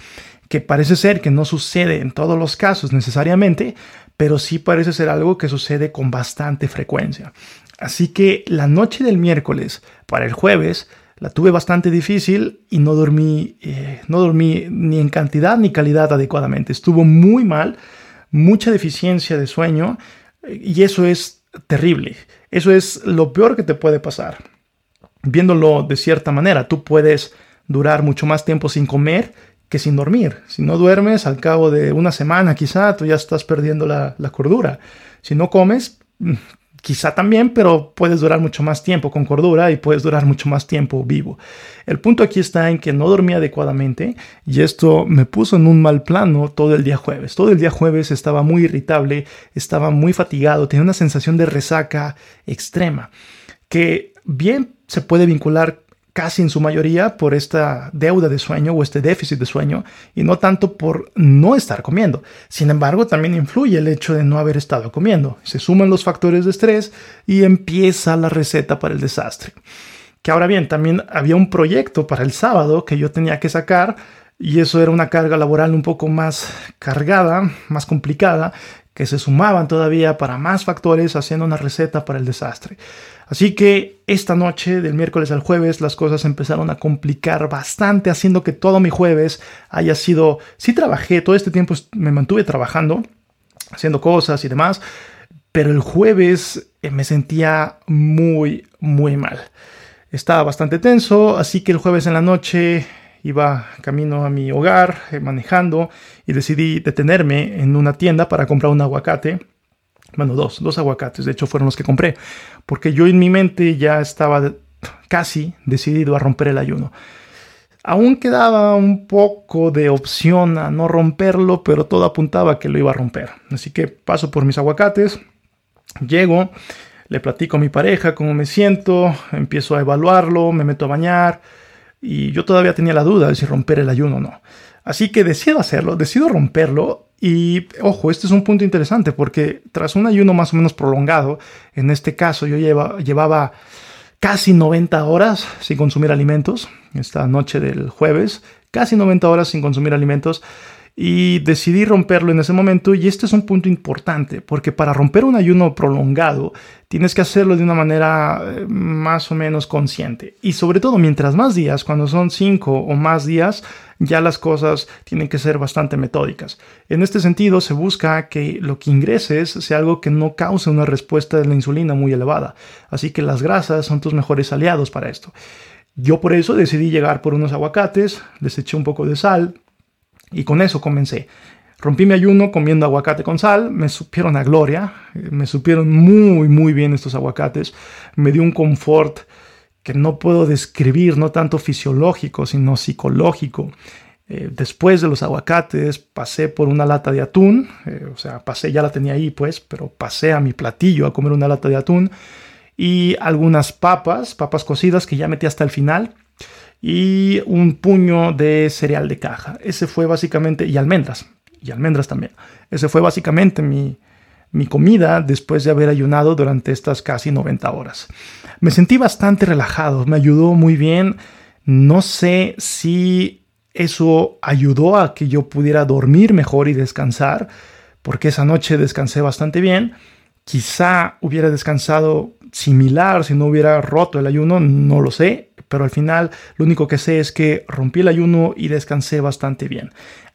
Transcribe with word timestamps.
Que 0.48 0.62
parece 0.62 0.96
ser 0.96 1.22
que 1.22 1.32
no 1.32 1.44
sucede 1.44 2.02
en 2.02 2.12
todos 2.12 2.38
los 2.38 2.56
casos 2.56 2.94
necesariamente, 2.94 3.76
pero 4.16 4.38
sí 4.38 4.60
parece 4.60 4.94
ser 4.94 5.10
algo 5.10 5.38
que 5.38 5.50
sucede 5.50 5.92
con 5.92 6.12
bastante 6.12 6.68
frecuencia. 6.68 7.34
Así 7.80 8.10
que 8.10 8.46
la 8.48 8.68
noche 8.68 9.04
del 9.04 9.18
miércoles 9.18 9.82
para 10.06 10.26
el 10.26 10.34
jueves 10.34 10.88
la 11.18 11.30
tuve 11.30 11.52
bastante 11.52 11.90
difícil 11.90 12.62
y 12.70 12.80
no 12.80 12.96
dormí, 12.96 13.58
eh, 13.62 14.02
no 14.08 14.20
dormí 14.20 14.66
ni 14.70 15.00
en 15.00 15.10
cantidad 15.10 15.58
ni 15.58 15.72
calidad 15.72 16.14
adecuadamente. 16.14 16.72
Estuvo 16.72 17.04
muy 17.04 17.44
mal, 17.44 17.78
mucha 18.30 18.72
deficiencia 18.72 19.38
de 19.38 19.48
sueño 19.48 19.98
y 20.48 20.84
eso 20.84 21.06
es 21.06 21.44
terrible. 21.68 22.16
Eso 22.52 22.72
es 22.72 23.06
lo 23.06 23.34
peor 23.34 23.56
que 23.56 23.64
te 23.64 23.74
puede 23.74 24.00
pasar. 24.00 24.38
Viéndolo 25.24 25.84
de 25.84 25.96
cierta 25.96 26.32
manera, 26.32 26.68
tú 26.68 26.84
puedes 26.84 27.34
durar 27.68 28.04
mucho 28.04 28.26
más 28.26 28.44
tiempo 28.46 28.70
sin 28.70 28.86
comer 28.86 29.34
que 29.70 29.80
sin 29.80 29.96
dormir. 29.96 30.40
Si 30.48 30.62
no 30.62 30.78
duermes, 30.78 31.26
al 31.26 31.40
cabo 31.40 31.72
de 31.72 31.94
una 31.94 32.12
semana 32.12 32.56
quizá, 32.56 32.98
tú 32.98 33.06
ya 33.06 33.16
estás 33.16 33.46
perdiendo 33.46 33.88
la, 33.88 34.16
cordura. 34.32 34.80
Si 35.22 35.34
no 35.34 35.50
comes, 35.50 36.00
quizá 36.82 37.14
también, 37.16 37.50
pero 37.50 37.94
puedes 37.96 38.20
durar 38.20 38.40
mucho 38.40 38.64
más 38.64 38.84
tiempo 38.84 39.12
con 39.12 39.26
cordura 39.26 39.72
y 39.72 39.78
puedes 39.78 40.04
durar 40.04 40.26
mucho 40.26 40.50
más 40.50 40.68
tiempo 40.68 41.04
vivo. 41.04 41.38
El 41.86 42.00
punto 42.00 42.24
aquí 42.24 42.40
está 42.40 42.70
en 42.70 42.80
que 42.80 42.92
no 42.92 43.08
dormí 43.08 43.34
adecuadamente 43.34 44.16
y 44.46 44.62
esto 44.62 45.06
me 45.06 45.26
puso 45.26 45.56
en 45.56 45.68
un 45.68 45.82
mal 45.82 46.04
plano 46.04 46.50
todo 46.50 46.76
el 46.76 46.84
día 46.84 46.98
jueves. 46.98 47.36
Todo 47.36 47.52
el 47.52 47.60
día 47.60 47.70
jueves 47.70 48.12
estaba 48.12 48.44
muy 48.44 48.64
irritable, 48.64 49.26
estaba 49.54 49.92
muy 49.92 50.14
fatigado, 50.14 50.68
tenía 50.68 50.84
una 50.84 50.94
sensación 50.94 51.38
de 51.38 51.46
resaca 51.46 52.16
extrema 52.46 53.12
que 53.70 54.14
bien 54.26 54.76
se 54.88 55.02
puede 55.02 55.26
vincular 55.26 55.84
casi 56.14 56.42
en 56.42 56.50
su 56.50 56.60
mayoría 56.60 57.18
por 57.18 57.34
esta 57.34 57.90
deuda 57.94 58.30
de 58.30 58.40
sueño 58.40 58.74
o 58.74 58.84
este 58.84 59.02
déficit 59.02 59.40
de 59.40 59.46
sueño 59.46 59.84
y 60.14 60.24
no 60.24 60.40
tanto 60.40 60.74
por 60.74 61.12
no 61.16 61.56
estar 61.56 61.82
comiendo. 61.82 62.24
Sin 62.50 62.70
embargo, 62.70 63.08
también 63.08 63.36
influye 63.36 63.78
el 63.78 63.88
hecho 63.88 64.14
de 64.14 64.24
no 64.24 64.38
haber 64.38 64.58
estado 64.58 64.92
comiendo. 64.92 65.38
Se 65.44 65.60
suman 65.60 65.90
los 65.90 66.04
factores 66.04 66.46
de 66.46 66.52
estrés 66.52 66.92
y 67.26 67.44
empieza 67.44 68.18
la 68.18 68.30
receta 68.30 68.80
para 68.80 68.94
el 68.94 69.00
desastre. 69.00 69.54
Que 70.22 70.32
ahora 70.32 70.48
bien, 70.48 70.68
también 70.68 71.04
había 71.10 71.36
un 71.36 71.50
proyecto 71.50 72.06
para 72.06 72.24
el 72.24 72.32
sábado 72.32 72.86
que 72.86 72.98
yo 72.98 73.12
tenía 73.12 73.40
que 73.40 73.50
sacar 73.50 73.96
y 74.38 74.60
eso 74.60 74.82
era 74.82 74.92
una 74.92 75.10
carga 75.10 75.38
laboral 75.38 75.74
un 75.74 75.84
poco 75.84 76.08
más 76.08 76.52
cargada, 76.80 77.52
más 77.70 77.86
complicada, 77.86 78.54
que 78.94 79.06
se 79.06 79.20
sumaban 79.20 79.68
todavía 79.68 80.18
para 80.18 80.38
más 80.38 80.66
factores 80.66 81.16
haciendo 81.16 81.46
una 81.46 81.58
receta 81.58 82.06
para 82.06 82.20
el 82.20 82.26
desastre. 82.26 82.78
Así 83.32 83.56
que 83.56 84.04
esta 84.08 84.36
noche, 84.36 84.82
del 84.82 84.94
miércoles 84.94 85.32
al 85.32 85.40
jueves, 85.40 85.80
las 85.80 85.96
cosas 85.96 86.26
empezaron 86.26 86.70
a 86.70 86.76
complicar 86.76 87.48
bastante, 87.48 88.10
haciendo 88.10 88.44
que 88.44 88.52
todo 88.52 88.82
mi 88.82 88.90
jueves 88.90 89.42
haya 89.70 89.96
sido, 89.96 90.40
sí 90.58 90.74
trabajé, 90.74 91.22
todo 91.22 91.34
este 91.34 91.50
tiempo 91.50 91.74
me 91.94 92.12
mantuve 92.12 92.44
trabajando, 92.44 93.04
haciendo 93.72 94.02
cosas 94.02 94.44
y 94.44 94.50
demás, 94.50 94.82
pero 95.54 95.72
el 95.72 95.80
jueves 95.80 96.74
eh, 96.82 96.92
me 96.92 97.06
sentía 97.06 97.78
muy, 97.88 98.68
muy 98.82 99.16
mal. 99.16 99.40
Estaba 100.12 100.44
bastante 100.44 100.78
tenso, 100.78 101.38
así 101.38 101.62
que 101.62 101.72
el 101.72 101.78
jueves 101.78 102.08
en 102.08 102.14
la 102.16 102.22
noche 102.22 102.86
iba 103.24 103.66
camino 103.80 104.26
a 104.26 104.30
mi 104.30 104.52
hogar 104.52 105.04
eh, 105.10 105.22
manejando 105.22 105.90
y 106.26 106.34
decidí 106.34 106.82
detenerme 106.82 107.62
en 107.62 107.78
una 107.78 107.94
tienda 107.94 108.28
para 108.28 108.46
comprar 108.46 108.74
un 108.74 108.82
aguacate 108.82 109.40
bueno, 110.16 110.36
dos, 110.36 110.62
dos 110.62 110.78
aguacates, 110.78 111.26
de 111.26 111.32
hecho 111.32 111.48
fueron 111.48 111.66
los 111.66 111.76
que 111.76 111.84
compré, 111.84 112.16
porque 112.66 112.94
yo 112.94 113.08
en 113.08 113.20
mi 113.20 113.30
mente 113.30 113.78
ya 113.78 114.02
estaba 114.02 114.54
casi 115.08 115.54
decidido 115.66 116.16
a 116.16 116.20
romper 116.20 116.50
el 116.50 116.58
ayuno. 116.58 116.92
Aún 117.84 118.18
quedaba 118.18 118.76
un 118.76 119.08
poco 119.08 119.72
de 119.72 119.90
opción 119.90 120.58
a 120.58 120.70
no 120.70 120.88
romperlo, 120.88 121.64
pero 121.64 121.86
todo 121.86 122.06
apuntaba 122.06 122.60
que 122.60 122.70
lo 122.70 122.78
iba 122.78 122.92
a 122.92 122.94
romper. 122.94 123.32
Así 123.50 123.72
que 123.72 123.88
paso 123.88 124.30
por 124.30 124.46
mis 124.46 124.60
aguacates, 124.60 125.20
llego, 126.06 126.52
le 127.08 127.20
platico 127.20 127.58
a 127.58 127.60
mi 127.60 127.70
pareja 127.70 128.14
cómo 128.14 128.34
me 128.34 128.46
siento, 128.46 129.14
empiezo 129.32 129.76
a 129.76 129.82
evaluarlo, 129.82 130.52
me 130.52 130.64
meto 130.64 130.86
a 130.86 130.90
bañar 130.90 131.42
y 132.00 132.32
yo 132.32 132.46
todavía 132.46 132.76
tenía 132.76 132.94
la 132.94 133.04
duda 133.04 133.28
de 133.28 133.36
si 133.36 133.46
romper 133.46 133.80
el 133.80 133.90
ayuno 133.90 134.18
o 134.18 134.20
no. 134.20 134.42
Así 134.84 135.12
que 135.12 135.24
decido 135.24 135.60
hacerlo, 135.60 135.96
decido 135.96 136.30
romperlo 136.30 137.11
y 137.22 137.68
ojo, 137.82 138.10
este 138.10 138.26
es 138.26 138.34
un 138.34 138.44
punto 138.44 138.66
interesante 138.66 139.12
porque 139.12 139.62
tras 139.72 139.96
un 139.96 140.08
ayuno 140.08 140.34
más 140.34 140.54
o 140.54 140.58
menos 140.58 140.74
prolongado, 140.74 141.38
en 141.76 141.92
este 141.92 142.16
caso 142.16 142.48
yo 142.48 142.58
llevaba 142.58 143.52
casi 144.20 144.54
90 144.54 145.04
horas 145.06 145.48
sin 145.60 145.78
consumir 145.78 146.12
alimentos, 146.12 146.68
esta 146.96 147.28
noche 147.28 147.60
del 147.60 147.90
jueves, 147.90 148.42
casi 148.72 148.96
90 148.96 149.30
horas 149.30 149.50
sin 149.50 149.62
consumir 149.62 149.94
alimentos, 149.94 150.42
y 150.96 151.40
decidí 151.40 151.86
romperlo 151.86 152.32
en 152.32 152.40
ese 152.40 152.54
momento 152.54 152.94
y 152.94 153.08
este 153.08 153.26
es 153.26 153.34
un 153.34 153.46
punto 153.46 153.70
importante 153.70 154.42
porque 154.42 154.72
para 154.72 154.94
romper 154.94 155.24
un 155.24 155.36
ayuno 155.36 155.74
prolongado 155.74 156.52
tienes 156.90 157.16
que 157.16 157.22
hacerlo 157.22 157.56
de 157.56 157.64
una 157.64 157.74
manera 157.74 158.42
eh, 158.44 158.66
más 158.68 159.32
o 159.32 159.36
menos 159.36 159.68
consciente 159.68 160.36
y 160.42 160.54
sobre 160.54 160.82
todo 160.82 160.98
mientras 160.98 161.36
más 161.36 161.56
días, 161.56 161.86
cuando 161.86 162.08
son 162.08 162.30
cinco 162.30 162.74
o 162.74 162.94
más 162.96 163.26
días, 163.26 163.64
ya 164.00 164.20
las 164.20 164.38
cosas 164.38 164.88
tienen 165.06 165.30
que 165.30 165.38
ser 165.38 165.58
bastante 165.58 165.96
metódicas. 165.96 166.60
En 166.90 167.04
este 167.04 167.20
sentido 167.20 167.62
se 167.62 167.74
busca 167.74 168.28
que 168.28 168.58
lo 168.62 168.80
que 168.80 168.92
ingreses 168.92 169.52
sea 169.52 169.78
algo 169.78 170.02
que 170.02 170.10
no 170.10 170.36
cause 170.36 170.70
una 170.70 170.86
respuesta 170.86 171.38
de 171.38 171.46
la 171.46 171.56
insulina 171.56 171.94
muy 171.94 172.12
elevada, 172.12 172.56
así 172.90 173.12
que 173.12 173.22
las 173.22 173.42
grasas 173.42 173.86
son 173.86 174.02
tus 174.02 174.14
mejores 174.14 174.52
aliados 174.52 174.92
para 174.92 175.10
esto. 175.10 175.32
Yo 175.96 176.20
por 176.22 176.34
eso 176.34 176.54
decidí 176.54 176.90
llegar 176.90 177.22
por 177.22 177.34
unos 177.34 177.54
aguacates, 177.54 178.22
les 178.40 178.58
eché 178.58 178.76
un 178.78 178.84
poco 178.84 179.06
de 179.06 179.16
sal, 179.16 179.56
y 180.32 180.44
con 180.44 180.62
eso 180.62 180.82
comencé. 180.82 181.28
Rompí 181.80 182.06
mi 182.06 182.14
ayuno 182.14 182.52
comiendo 182.52 182.86
aguacate 182.86 183.24
con 183.24 183.40
sal, 183.40 183.72
me 183.72 183.90
supieron 183.90 184.38
a 184.38 184.44
gloria, 184.44 184.94
me 185.14 185.48
supieron 185.48 185.90
muy, 185.90 186.48
muy 186.48 186.74
bien 186.74 186.94
estos 186.94 187.16
aguacates, 187.16 187.74
me 188.16 188.32
dio 188.32 188.44
un 188.44 188.52
confort 188.52 189.22
que 189.82 189.96
no 189.96 190.20
puedo 190.20 190.46
describir, 190.46 191.18
no 191.18 191.32
tanto 191.32 191.58
fisiológico, 191.58 192.46
sino 192.46 192.78
psicológico. 192.78 193.72
Eh, 194.28 194.50
después 194.52 195.02
de 195.02 195.08
los 195.08 195.24
aguacates 195.24 195.98
pasé 195.98 196.50
por 196.50 196.70
una 196.70 196.86
lata 196.86 197.12
de 197.12 197.22
atún, 197.22 197.68
eh, 197.88 198.08
o 198.14 198.16
sea, 198.16 198.46
pasé, 198.46 198.72
ya 198.72 198.84
la 198.84 198.92
tenía 198.92 199.14
ahí 199.14 199.32
pues, 199.32 199.60
pero 199.60 199.90
pasé 199.90 200.34
a 200.34 200.40
mi 200.40 200.54
platillo 200.54 201.08
a 201.08 201.14
comer 201.14 201.32
una 201.32 201.48
lata 201.48 201.68
de 201.68 201.76
atún 201.76 202.12
y 202.78 203.16
algunas 203.20 203.74
papas, 203.74 204.36
papas 204.36 204.64
cocidas 204.64 205.08
que 205.08 205.18
ya 205.18 205.28
metí 205.28 205.48
hasta 205.48 205.64
el 205.64 205.72
final 205.72 206.14
y 206.82 207.42
un 207.46 207.76
puño 207.76 208.34
de 208.34 208.68
cereal 208.72 209.08
de 209.08 209.20
caja. 209.20 209.58
Ese 209.62 209.86
fue 209.88 210.08
básicamente, 210.08 210.66
y 210.66 210.78
almendras, 210.78 211.28
y 211.62 211.72
almendras 211.72 212.08
también. 212.08 212.32
Ese 212.72 212.90
fue 212.90 213.02
básicamente 213.02 213.62
mi, 213.62 214.00
mi 214.52 214.66
comida 214.66 215.22
después 215.22 215.64
de 215.64 215.72
haber 215.72 215.90
ayunado 215.90 216.36
durante 216.36 216.72
estas 216.72 217.02
casi 217.02 217.32
90 217.32 217.72
horas. 217.72 218.08
Me 218.60 218.72
sentí 218.72 218.98
bastante 218.98 219.46
relajado, 219.46 220.06
me 220.06 220.16
ayudó 220.16 220.54
muy 220.54 220.76
bien. 220.76 221.18
No 221.64 222.02
sé 222.02 222.56
si 222.58 223.46
eso 223.74 224.40
ayudó 224.42 224.98
a 224.98 225.14
que 225.14 225.28
yo 225.28 225.48
pudiera 225.48 225.86
dormir 225.86 226.34
mejor 226.34 226.68
y 226.68 226.74
descansar, 226.74 227.48
porque 228.02 228.30
esa 228.30 228.44
noche 228.44 228.78
descansé 228.78 229.22
bastante 229.22 229.62
bien. 229.62 229.94
Quizá 230.44 231.18
hubiera 231.22 231.52
descansado 231.52 232.34
similar 232.52 233.24
si 233.24 233.34
no 233.34 233.46
hubiera 233.46 233.80
roto 233.82 234.20
el 234.20 234.28
ayuno, 234.28 234.60
no 234.60 235.00
lo 235.00 235.12
sé, 235.12 235.51
pero 235.72 235.86
al 235.86 235.90
final 235.90 236.30
lo 236.58 236.66
único 236.66 236.88
que 236.88 236.98
sé 236.98 237.20
es 237.20 237.32
que 237.32 237.66
rompí 237.70 238.02
el 238.02 238.10
ayuno 238.10 238.54
y 238.58 238.68
descansé 238.68 239.22
bastante 239.22 239.70
bien. 239.70 239.92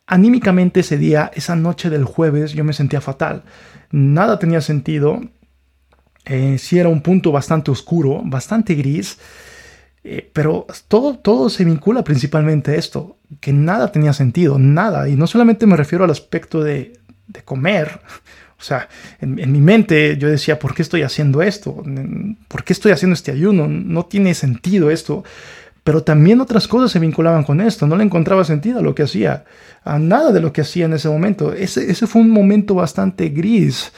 Anímicamente 0.07 0.81
ese 0.81 0.97
día, 0.97 1.31
esa 1.35 1.55
noche 1.55 1.91
del 1.91 2.05
jueves, 2.05 2.55
yo 2.55 2.65
me 2.65 2.73
sentía 2.73 3.03
fatal. 3.03 3.43
Nada 3.91 4.39
tenía 4.39 4.63
sentido. 4.63 5.21
Eh, 6.25 6.57
sí 6.59 6.79
era 6.79 6.89
un 6.89 7.03
punto 7.03 7.33
bastante 7.33 7.71
oscuro, 7.71 8.23
bastante 8.25 8.75
gris. 8.75 9.19
Eh, 10.05 10.31
pero 10.33 10.67
todo, 10.89 11.19
todo 11.19 11.51
se 11.51 11.65
vincula 11.65 12.03
principalmente 12.03 12.71
a 12.71 12.77
esto, 12.77 13.19
que 13.41 13.53
nada 13.53 13.93
tenía 13.93 14.15
sentido, 14.15 14.59
nada. 14.59 15.07
Y 15.07 15.17
no 15.17 15.27
solamente 15.27 15.67
me 15.67 15.77
refiero 15.77 16.05
al 16.05 16.11
aspecto 16.11 16.63
de, 16.63 16.99
de 17.27 17.43
comer. 17.43 18.01
O 18.59 18.63
sea, 18.63 18.89
en, 19.21 19.39
en, 19.39 19.53
mi 19.53 19.61
mente 19.61 20.17
yo 20.17 20.29
decía, 20.29 20.59
¿por 20.59 20.75
qué 20.75 20.83
estoy 20.83 21.03
haciendo 21.03 21.43
esto? 21.43 21.83
¿Por 22.49 22.65
qué 22.65 22.73
estoy 22.73 22.93
haciendo 22.93 23.15
este 23.15 23.31
ayuno? 23.31 23.69
No 23.69 24.07
tiene 24.07 24.35
sentido 24.35 24.91
esto. 24.91 25.25
Pero 25.85 26.03
también 26.03 26.41
otras 26.41 26.67
cosas 26.67 26.91
se 26.91 26.99
vinculaban 26.99 27.45
con 27.45 27.61
esto. 27.61 27.87
No 27.87 27.97
le 27.97 28.03
encontraba 28.03 28.45
sentido 28.45 28.81
a 28.81 28.83
lo 28.83 28.95
que 28.95 29.05
hacía, 29.05 29.45
a 29.85 29.99
nada 29.99 30.33
de 30.33 30.41
lo 30.41 30.53
que 30.53 30.63
hacía 30.63 30.87
en 30.87 30.95
ese 30.95 31.09
momento. 31.09 31.53
Ese, 31.53 31.91
ese 31.91 32.07
fue 32.09 32.23
un 32.23 32.31
momento 32.31 32.75
bastante 32.75 33.29
gris. 33.29 33.93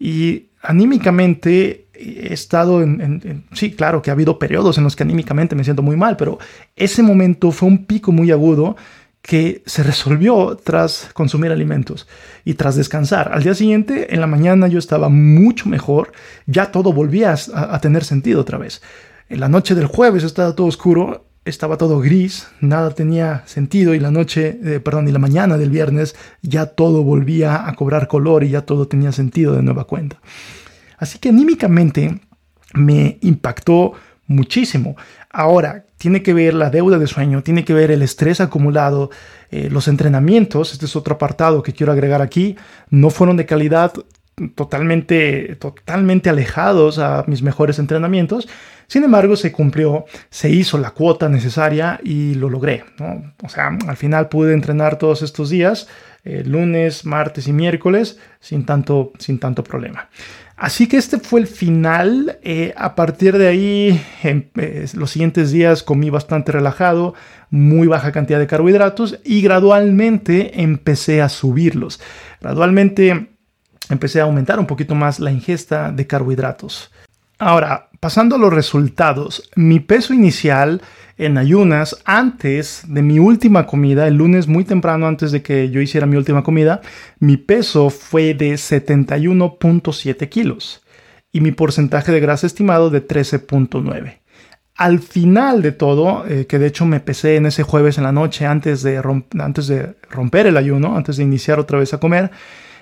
Y 0.00 0.46
anímicamente 0.62 1.86
he 1.94 2.32
estado 2.32 2.82
en, 2.82 3.44
Sí, 3.52 3.72
claro 3.72 4.02
que 4.02 4.10
ha 4.10 4.14
habido 4.14 4.38
periodos 4.38 4.78
en 4.78 4.84
los 4.84 4.96
que 4.96 5.02
anímicamente 5.02 5.54
me 5.54 5.64
siento 5.64 5.82
muy 5.82 5.96
mal, 5.96 6.16
pero 6.16 6.38
ese 6.76 7.02
momento 7.02 7.50
fue 7.50 7.68
un 7.68 7.86
pico 7.86 8.12
muy 8.12 8.30
agudo 8.30 8.76
que 9.28 9.62
se 9.66 9.82
resolvió 9.82 10.56
tras 10.56 11.10
consumir 11.12 11.52
alimentos 11.52 12.08
y 12.46 12.54
tras 12.54 12.76
descansar. 12.76 13.30
Al 13.34 13.42
día 13.42 13.52
siguiente, 13.52 14.14
en 14.14 14.22
la 14.22 14.26
mañana, 14.26 14.68
yo 14.68 14.78
estaba 14.78 15.10
mucho 15.10 15.68
mejor, 15.68 16.12
ya 16.46 16.72
todo 16.72 16.94
volvía 16.94 17.34
a, 17.52 17.78
tener 17.78 18.04
sentido 18.04 18.40
otra 18.40 18.56
vez. 18.56 18.80
En 19.28 19.40
la 19.40 19.50
noche 19.50 19.74
del 19.74 19.84
jueves 19.84 20.24
estaba 20.24 20.54
todo 20.54 20.66
oscuro 20.66 21.26
estaba 21.44 21.76
todo 21.76 22.00
gris, 22.00 22.48
nada 22.60 22.94
tenía 22.94 23.42
sentido 23.46 23.94
y 23.94 24.00
la 24.00 24.10
noche, 24.10 24.58
eh, 24.64 24.80
perdón, 24.80 25.08
y 25.08 25.12
la 25.12 25.18
mañana 25.18 25.56
del 25.58 25.70
viernes 25.70 26.16
ya 26.42 26.66
todo 26.66 27.02
volvía 27.02 27.68
a 27.68 27.74
cobrar 27.74 28.08
color 28.08 28.44
y 28.44 28.50
ya 28.50 28.62
todo 28.62 28.88
tenía 28.88 29.12
sentido 29.12 29.54
de 29.54 29.62
nueva 29.62 29.84
cuenta. 29.84 30.20
Así 30.98 31.18
que 31.18 31.28
anímicamente 31.28 32.20
me 32.74 33.18
impactó 33.22 33.92
muchísimo. 34.28 34.96
Ahora, 35.30 35.84
tiene 35.96 36.22
que 36.22 36.32
ver 36.32 36.54
la 36.54 36.70
deuda 36.70 36.98
de 36.98 37.08
sueño, 37.08 37.42
tiene 37.42 37.64
que 37.64 37.74
ver 37.74 37.90
el 37.90 38.02
estrés 38.02 38.40
acumulado, 38.40 39.10
eh, 39.50 39.68
los 39.70 39.88
entrenamientos, 39.88 40.72
este 40.72 40.86
es 40.86 40.94
otro 40.94 41.16
apartado 41.16 41.62
que 41.62 41.72
quiero 41.72 41.90
agregar 41.90 42.22
aquí, 42.22 42.56
no 42.90 43.10
fueron 43.10 43.36
de 43.36 43.46
calidad 43.46 43.92
totalmente, 44.54 45.56
totalmente 45.56 46.30
alejados 46.30 46.98
a 46.98 47.24
mis 47.26 47.42
mejores 47.42 47.78
entrenamientos. 47.78 48.48
Sin 48.86 49.04
embargo, 49.04 49.36
se 49.36 49.52
cumplió, 49.52 50.06
se 50.30 50.48
hizo 50.48 50.78
la 50.78 50.92
cuota 50.92 51.28
necesaria 51.28 52.00
y 52.02 52.34
lo 52.34 52.48
logré. 52.48 52.84
O 53.42 53.48
sea, 53.48 53.76
al 53.86 53.96
final 53.96 54.28
pude 54.28 54.54
entrenar 54.54 54.96
todos 54.96 55.22
estos 55.22 55.50
días, 55.50 55.88
eh, 56.24 56.42
lunes, 56.46 57.04
martes 57.04 57.48
y 57.48 57.52
miércoles, 57.52 58.18
sin 58.40 58.64
tanto, 58.64 59.12
sin 59.18 59.38
tanto 59.38 59.62
problema. 59.62 60.08
Así 60.58 60.88
que 60.88 60.96
este 60.96 61.20
fue 61.20 61.40
el 61.40 61.46
final. 61.46 62.38
Eh, 62.42 62.74
a 62.76 62.96
partir 62.96 63.38
de 63.38 63.46
ahí, 63.46 64.04
eh, 64.24 64.86
los 64.94 65.12
siguientes 65.12 65.52
días 65.52 65.84
comí 65.84 66.10
bastante 66.10 66.50
relajado, 66.50 67.14
muy 67.48 67.86
baja 67.86 68.10
cantidad 68.10 68.40
de 68.40 68.48
carbohidratos 68.48 69.20
y 69.24 69.40
gradualmente 69.40 70.60
empecé 70.60 71.22
a 71.22 71.28
subirlos. 71.28 72.00
Gradualmente 72.40 73.28
empecé 73.88 74.20
a 74.20 74.24
aumentar 74.24 74.58
un 74.58 74.66
poquito 74.66 74.96
más 74.96 75.20
la 75.20 75.30
ingesta 75.30 75.92
de 75.92 76.08
carbohidratos. 76.08 76.90
Ahora, 77.38 77.87
pasando 78.00 78.36
a 78.36 78.38
los 78.38 78.52
resultados, 78.52 79.48
mi 79.56 79.80
peso 79.80 80.14
inicial 80.14 80.82
en 81.16 81.36
ayunas 81.36 81.96
antes 82.04 82.82
de 82.86 83.02
mi 83.02 83.18
última 83.18 83.66
comida, 83.66 84.06
el 84.06 84.14
lunes 84.14 84.46
muy 84.46 84.64
temprano 84.64 85.06
antes 85.06 85.32
de 85.32 85.42
que 85.42 85.70
yo 85.70 85.80
hiciera 85.80 86.06
mi 86.06 86.16
última 86.16 86.44
comida, 86.44 86.80
mi 87.18 87.36
peso 87.36 87.90
fue 87.90 88.34
de 88.34 88.52
71.7 88.52 90.28
kilos 90.28 90.82
y 91.32 91.40
mi 91.40 91.50
porcentaje 91.50 92.12
de 92.12 92.20
grasa 92.20 92.46
estimado 92.46 92.90
de 92.90 93.06
13.9. 93.06 94.20
Al 94.76 95.00
final 95.00 95.60
de 95.60 95.72
todo, 95.72 96.24
eh, 96.28 96.46
que 96.46 96.60
de 96.60 96.68
hecho 96.68 96.86
me 96.86 97.00
pesé 97.00 97.34
en 97.34 97.46
ese 97.46 97.64
jueves 97.64 97.98
en 97.98 98.04
la 98.04 98.12
noche 98.12 98.46
antes 98.46 98.82
de, 98.84 99.02
antes 99.40 99.66
de 99.66 99.96
romper 100.08 100.46
el 100.46 100.56
ayuno, 100.56 100.96
antes 100.96 101.16
de 101.16 101.24
iniciar 101.24 101.58
otra 101.58 101.80
vez 101.80 101.92
a 101.94 101.98
comer, 101.98 102.30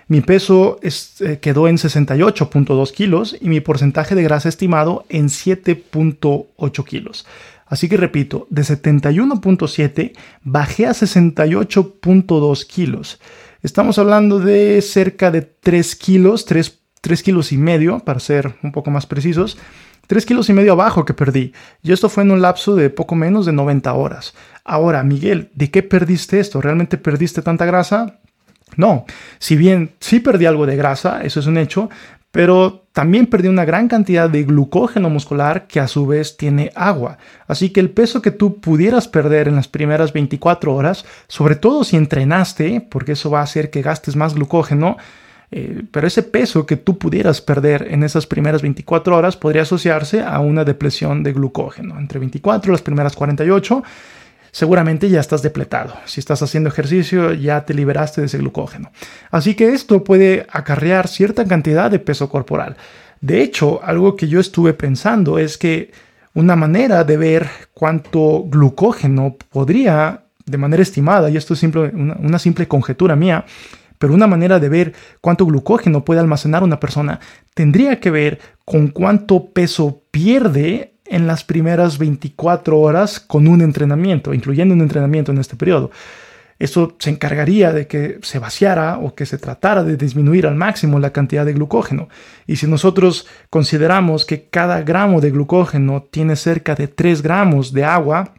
mi 0.09 0.21
peso 0.21 0.79
eh, 0.83 1.39
quedó 1.41 1.67
en 1.67 1.79
68.2 1.79 2.93
kilos 2.93 3.37
y 3.41 3.49
mi 3.49 3.61
porcentaje 3.61 4.15
de 4.15 4.23
grasa 4.23 4.49
estimado 4.49 5.05
en 5.09 5.27
7.8 5.27 6.85
kilos. 6.85 7.27
Así 7.67 7.89
que 7.89 7.97
repito, 7.97 8.47
de 8.49 8.63
71.7 8.63 10.13
bajé 10.45 10.87
a 10.87 10.91
68.2 10.91 12.67
kilos. 12.67 13.21
Estamos 13.63 13.99
hablando 13.99 14.39
de 14.39 14.81
cerca 14.81 15.33
de 15.33 15.43
3 15.43 15.97
kilos, 15.97 16.45
3, 16.45 16.79
3 17.01 17.23
kilos 17.25 17.51
y 17.51 17.59
medio, 17.59 17.99
para 17.99 18.21
ser 18.21 18.55
un 18.63 18.71
poco 18.71 18.93
más 18.93 19.07
precisos. 19.07 19.59
3 20.07 20.25
kilos 20.25 20.49
y 20.49 20.53
medio 20.53 20.75
abajo 20.75 21.05
que 21.05 21.15
perdí. 21.15 21.53
Y 21.83 21.91
esto 21.91 22.09
fue 22.09 22.23
en 22.23 22.31
un 22.31 22.41
lapso 22.41 22.77
de 22.77 22.91
poco 22.91 23.17
menos 23.17 23.45
de 23.45 23.53
90 23.53 23.93
horas. 23.93 24.35
Ahora, 24.63 25.03
Miguel, 25.03 25.51
¿de 25.55 25.73
qué 25.73 25.83
perdiste 25.83 26.39
esto? 26.39 26.61
¿Realmente 26.61 26.97
perdiste 26.97 27.43
tanta 27.43 27.67
grasa? 27.67 28.21
No, 28.75 29.07
si 29.39 29.57
bien 29.57 29.93
sí 30.01 30.21
perdí 30.21 30.47
algo 30.47 30.67
de 30.67 30.77
grasa, 30.77 31.23
eso 31.23 31.41
es 31.41 31.47
un 31.47 31.57
hecho, 31.57 31.89
pero 32.31 32.87
también 32.93 33.27
perdí 33.27 33.49
una 33.49 33.65
gran 33.65 33.89
cantidad 33.89 34.29
de 34.29 34.43
glucógeno 34.43 35.09
muscular 35.09 35.67
que 35.67 35.81
a 35.81 35.89
su 35.89 36.07
vez 36.07 36.37
tiene 36.37 36.71
agua. 36.75 37.19
Así 37.47 37.71
que 37.71 37.81
el 37.81 37.91
peso 37.91 38.21
que 38.21 38.31
tú 38.31 38.61
pudieras 38.61 39.09
perder 39.09 39.49
en 39.49 39.57
las 39.57 39.69
primeras 39.69 40.13
24 40.13 40.75
horas, 40.75 41.07
sobre 41.29 41.57
todo 41.57 41.85
si 41.85 41.97
entrenaste, 41.97 42.87
porque 42.91 43.13
eso 43.13 43.31
va 43.31 43.41
a 43.41 43.45
hacer 43.45 43.71
que 43.71 43.83
gastes 43.83 44.17
más 44.17 44.35
glucógeno, 44.35 44.97
eh, 45.51 45.85
pero 45.91 46.07
ese 46.07 46.23
peso 46.23 46.67
que 46.67 46.77
tú 46.77 46.99
pudieras 46.99 47.41
perder 47.41 47.87
en 47.91 48.03
esas 48.03 48.27
primeras 48.27 48.63
24 48.63 49.17
horas 49.17 49.37
podría 49.37 49.63
asociarse 49.63 50.23
a 50.23 50.41
una 50.41 50.65
depresión 50.65 51.23
de 51.23 51.33
glucógeno. 51.33 51.99
Entre 51.99 52.19
24 52.19 52.71
y 52.71 52.73
las 52.73 52.83
primeras 52.83 53.15
48 53.15 53.83
seguramente 54.57 55.11
ya 55.11 55.21
estás 55.21 55.43
depletado. 55.43 55.93
Si 56.07 56.19
estás 56.19 56.41
haciendo 56.41 56.71
ejercicio, 56.71 57.35
ya 57.35 57.67
te 57.67 57.75
liberaste 57.75 58.23
de 58.23 58.27
ese 58.27 58.39
glucógeno. 58.39 58.91
Así 59.31 59.55
que 59.55 59.75
esto 59.75 60.03
puede 60.03 60.47
acarrear 60.51 61.09
cierta 61.09 61.45
cantidad 61.45 61.91
de 61.91 61.99
peso 61.99 62.31
corporal. 62.31 62.79
De 63.21 63.43
hecho, 63.43 63.85
algo 63.85 64.17
que 64.17 64.29
yo 64.29 64.41
estuve 64.41 64.73
pensando 64.73 65.39
es 65.39 65.59
que 65.59 65.93
una 66.33 66.57
manera 66.57 67.05
de 67.05 67.19
ver 67.19 67.51
cuánto 67.75 68.45
glucógeno 68.45 69.37
podría, 69.51 70.23
de 70.47 70.57
manera 70.57 70.83
estimada, 70.83 71.29
y 71.29 71.37
esto 71.37 71.53
es 71.53 71.61
simple, 71.61 71.91
una, 71.93 72.17
una 72.19 72.39
simple 72.39 72.67
conjetura 72.67 73.15
mía, 73.15 73.45
pero 73.99 74.15
una 74.15 74.27
manera 74.27 74.59
de 74.59 74.71
ver 74.71 74.95
cuánto 75.21 75.45
glucógeno 75.45 76.03
puede 76.03 76.21
almacenar 76.21 76.63
una 76.63 76.81
persona 76.81 77.21
tendría 77.53 78.01
que 78.01 78.11
ver 78.11 78.39
con 78.65 78.89
cuánto 78.89 79.51
peso 79.51 80.01
pierde 80.11 80.96
en 81.09 81.27
las 81.27 81.45
primeras 81.45 81.99
24 81.99 82.79
horas 82.79 83.21
con 83.21 83.47
un 83.49 83.63
entrenamiento, 83.63 84.35
incluyendo 84.35 84.75
un 84.75 84.81
entrenamiento 84.81 85.33
en 85.33 85.39
este 85.39 85.57
periodo. 85.57 85.91
Esto 86.59 86.97
se 86.99 87.11
encargaría 87.11 87.73
de 87.73 87.87
que 87.87 88.19
se 88.23 88.39
vaciara 88.39 88.99
o 88.99 89.15
que 89.15 89.27
se 89.27 89.37
tratara 89.37 89.85
de 89.85 89.97
disminuir 89.97 90.47
al 90.47 90.55
máximo 90.55 90.99
la 90.99 91.13
cantidad 91.13 91.45
de 91.45 91.53
glucógeno. 91.53 92.09
Y 92.47 92.57
si 92.57 92.67
nosotros 92.67 93.27
consideramos 93.51 94.25
que 94.25 94.49
cada 94.49 94.81
gramo 94.83 95.21
de 95.21 95.31
glucógeno 95.31 96.07
tiene 96.11 96.35
cerca 96.35 96.75
de 96.75 96.89
3 96.89 97.21
gramos 97.21 97.73
de 97.73 97.85
agua, 97.85 98.33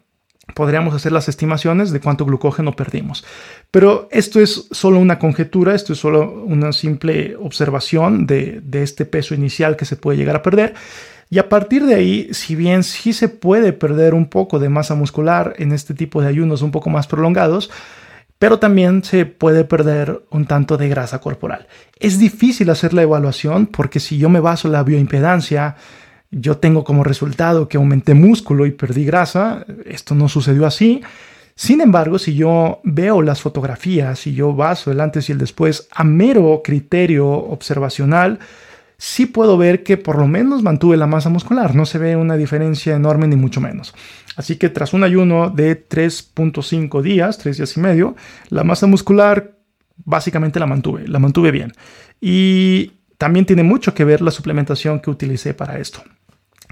podríamos 0.55 0.95
hacer 0.95 1.11
las 1.11 1.29
estimaciones 1.29 1.91
de 1.91 1.99
cuánto 1.99 2.25
glucógeno 2.25 2.75
perdimos. 2.75 3.23
Pero 3.69 4.07
esto 4.11 4.39
es 4.39 4.67
solo 4.71 4.97
una 4.97 5.19
conjetura, 5.19 5.75
esto 5.75 5.93
es 5.93 5.99
solo 5.99 6.43
una 6.43 6.73
simple 6.73 7.35
observación 7.35 8.25
de, 8.25 8.61
de 8.63 8.81
este 8.81 9.05
peso 9.05 9.35
inicial 9.35 9.75
que 9.75 9.85
se 9.85 9.95
puede 9.95 10.17
llegar 10.17 10.37
a 10.37 10.41
perder. 10.41 10.73
Y 11.29 11.39
a 11.39 11.49
partir 11.49 11.85
de 11.85 11.95
ahí, 11.95 12.29
si 12.31 12.55
bien 12.55 12.83
sí 12.83 13.11
se 13.11 13.27
puede 13.27 13.73
perder 13.73 14.13
un 14.13 14.27
poco 14.27 14.59
de 14.59 14.69
masa 14.69 14.95
muscular 14.95 15.55
en 15.57 15.73
este 15.73 15.93
tipo 15.93 16.21
de 16.21 16.27
ayunos 16.27 16.61
un 16.61 16.71
poco 16.71 16.89
más 16.89 17.07
prolongados, 17.07 17.69
pero 18.39 18.59
también 18.59 19.03
se 19.03 19.25
puede 19.25 19.63
perder 19.63 20.21
un 20.29 20.45
tanto 20.45 20.77
de 20.77 20.89
grasa 20.89 21.19
corporal. 21.19 21.67
Es 21.99 22.19
difícil 22.19 22.69
hacer 22.69 22.93
la 22.93 23.01
evaluación 23.01 23.65
porque 23.67 23.99
si 23.99 24.17
yo 24.17 24.29
me 24.29 24.39
baso 24.39 24.67
en 24.67 24.73
la 24.73 24.83
bioimpedancia, 24.83 25.75
yo 26.31 26.57
tengo 26.57 26.83
como 26.83 27.03
resultado 27.03 27.67
que 27.67 27.77
aumenté 27.77 28.13
músculo 28.13 28.65
y 28.65 28.71
perdí 28.71 29.05
grasa. 29.05 29.65
Esto 29.85 30.13
no 30.13 30.29
sucedió 30.29 30.65
así. 30.65 31.01
Sin 31.55 31.81
embargo, 31.81 32.19
si 32.19 32.35
yo 32.35 32.79
veo 32.83 33.23
las 33.23 33.41
fotografías, 33.41 34.19
si 34.19 34.33
yo 34.33 34.53
baso 34.53 34.91
el 34.91 35.01
antes 35.01 35.27
y 35.27 35.31
el 35.31 35.39
después 35.39 35.87
a 35.91 36.03
mero 36.03 36.61
criterio 36.63 37.27
observacional, 37.27 38.39
sí 38.97 39.25
puedo 39.25 39.57
ver 39.57 39.83
que 39.83 39.97
por 39.97 40.17
lo 40.17 40.27
menos 40.27 40.63
mantuve 40.63 40.97
la 40.97 41.07
masa 41.07 41.29
muscular. 41.29 41.75
No 41.75 41.85
se 41.85 41.97
ve 41.97 42.15
una 42.15 42.37
diferencia 42.37 42.95
enorme 42.95 43.27
ni 43.27 43.35
mucho 43.35 43.61
menos. 43.61 43.93
Así 44.35 44.57
que 44.57 44.69
tras 44.69 44.93
un 44.93 45.03
ayuno 45.03 45.49
de 45.49 45.87
3.5 45.87 47.01
días, 47.01 47.37
3 47.37 47.57
días 47.57 47.77
y 47.77 47.79
medio, 47.79 48.15
la 48.49 48.63
masa 48.63 48.87
muscular 48.87 49.57
básicamente 49.97 50.59
la 50.59 50.67
mantuve, 50.67 51.07
la 51.07 51.19
mantuve 51.19 51.51
bien. 51.51 51.73
Y 52.21 52.93
también 53.17 53.45
tiene 53.45 53.63
mucho 53.63 53.93
que 53.93 54.05
ver 54.05 54.21
la 54.21 54.31
suplementación 54.31 54.99
que 54.99 55.09
utilicé 55.09 55.53
para 55.53 55.79
esto. 55.79 56.03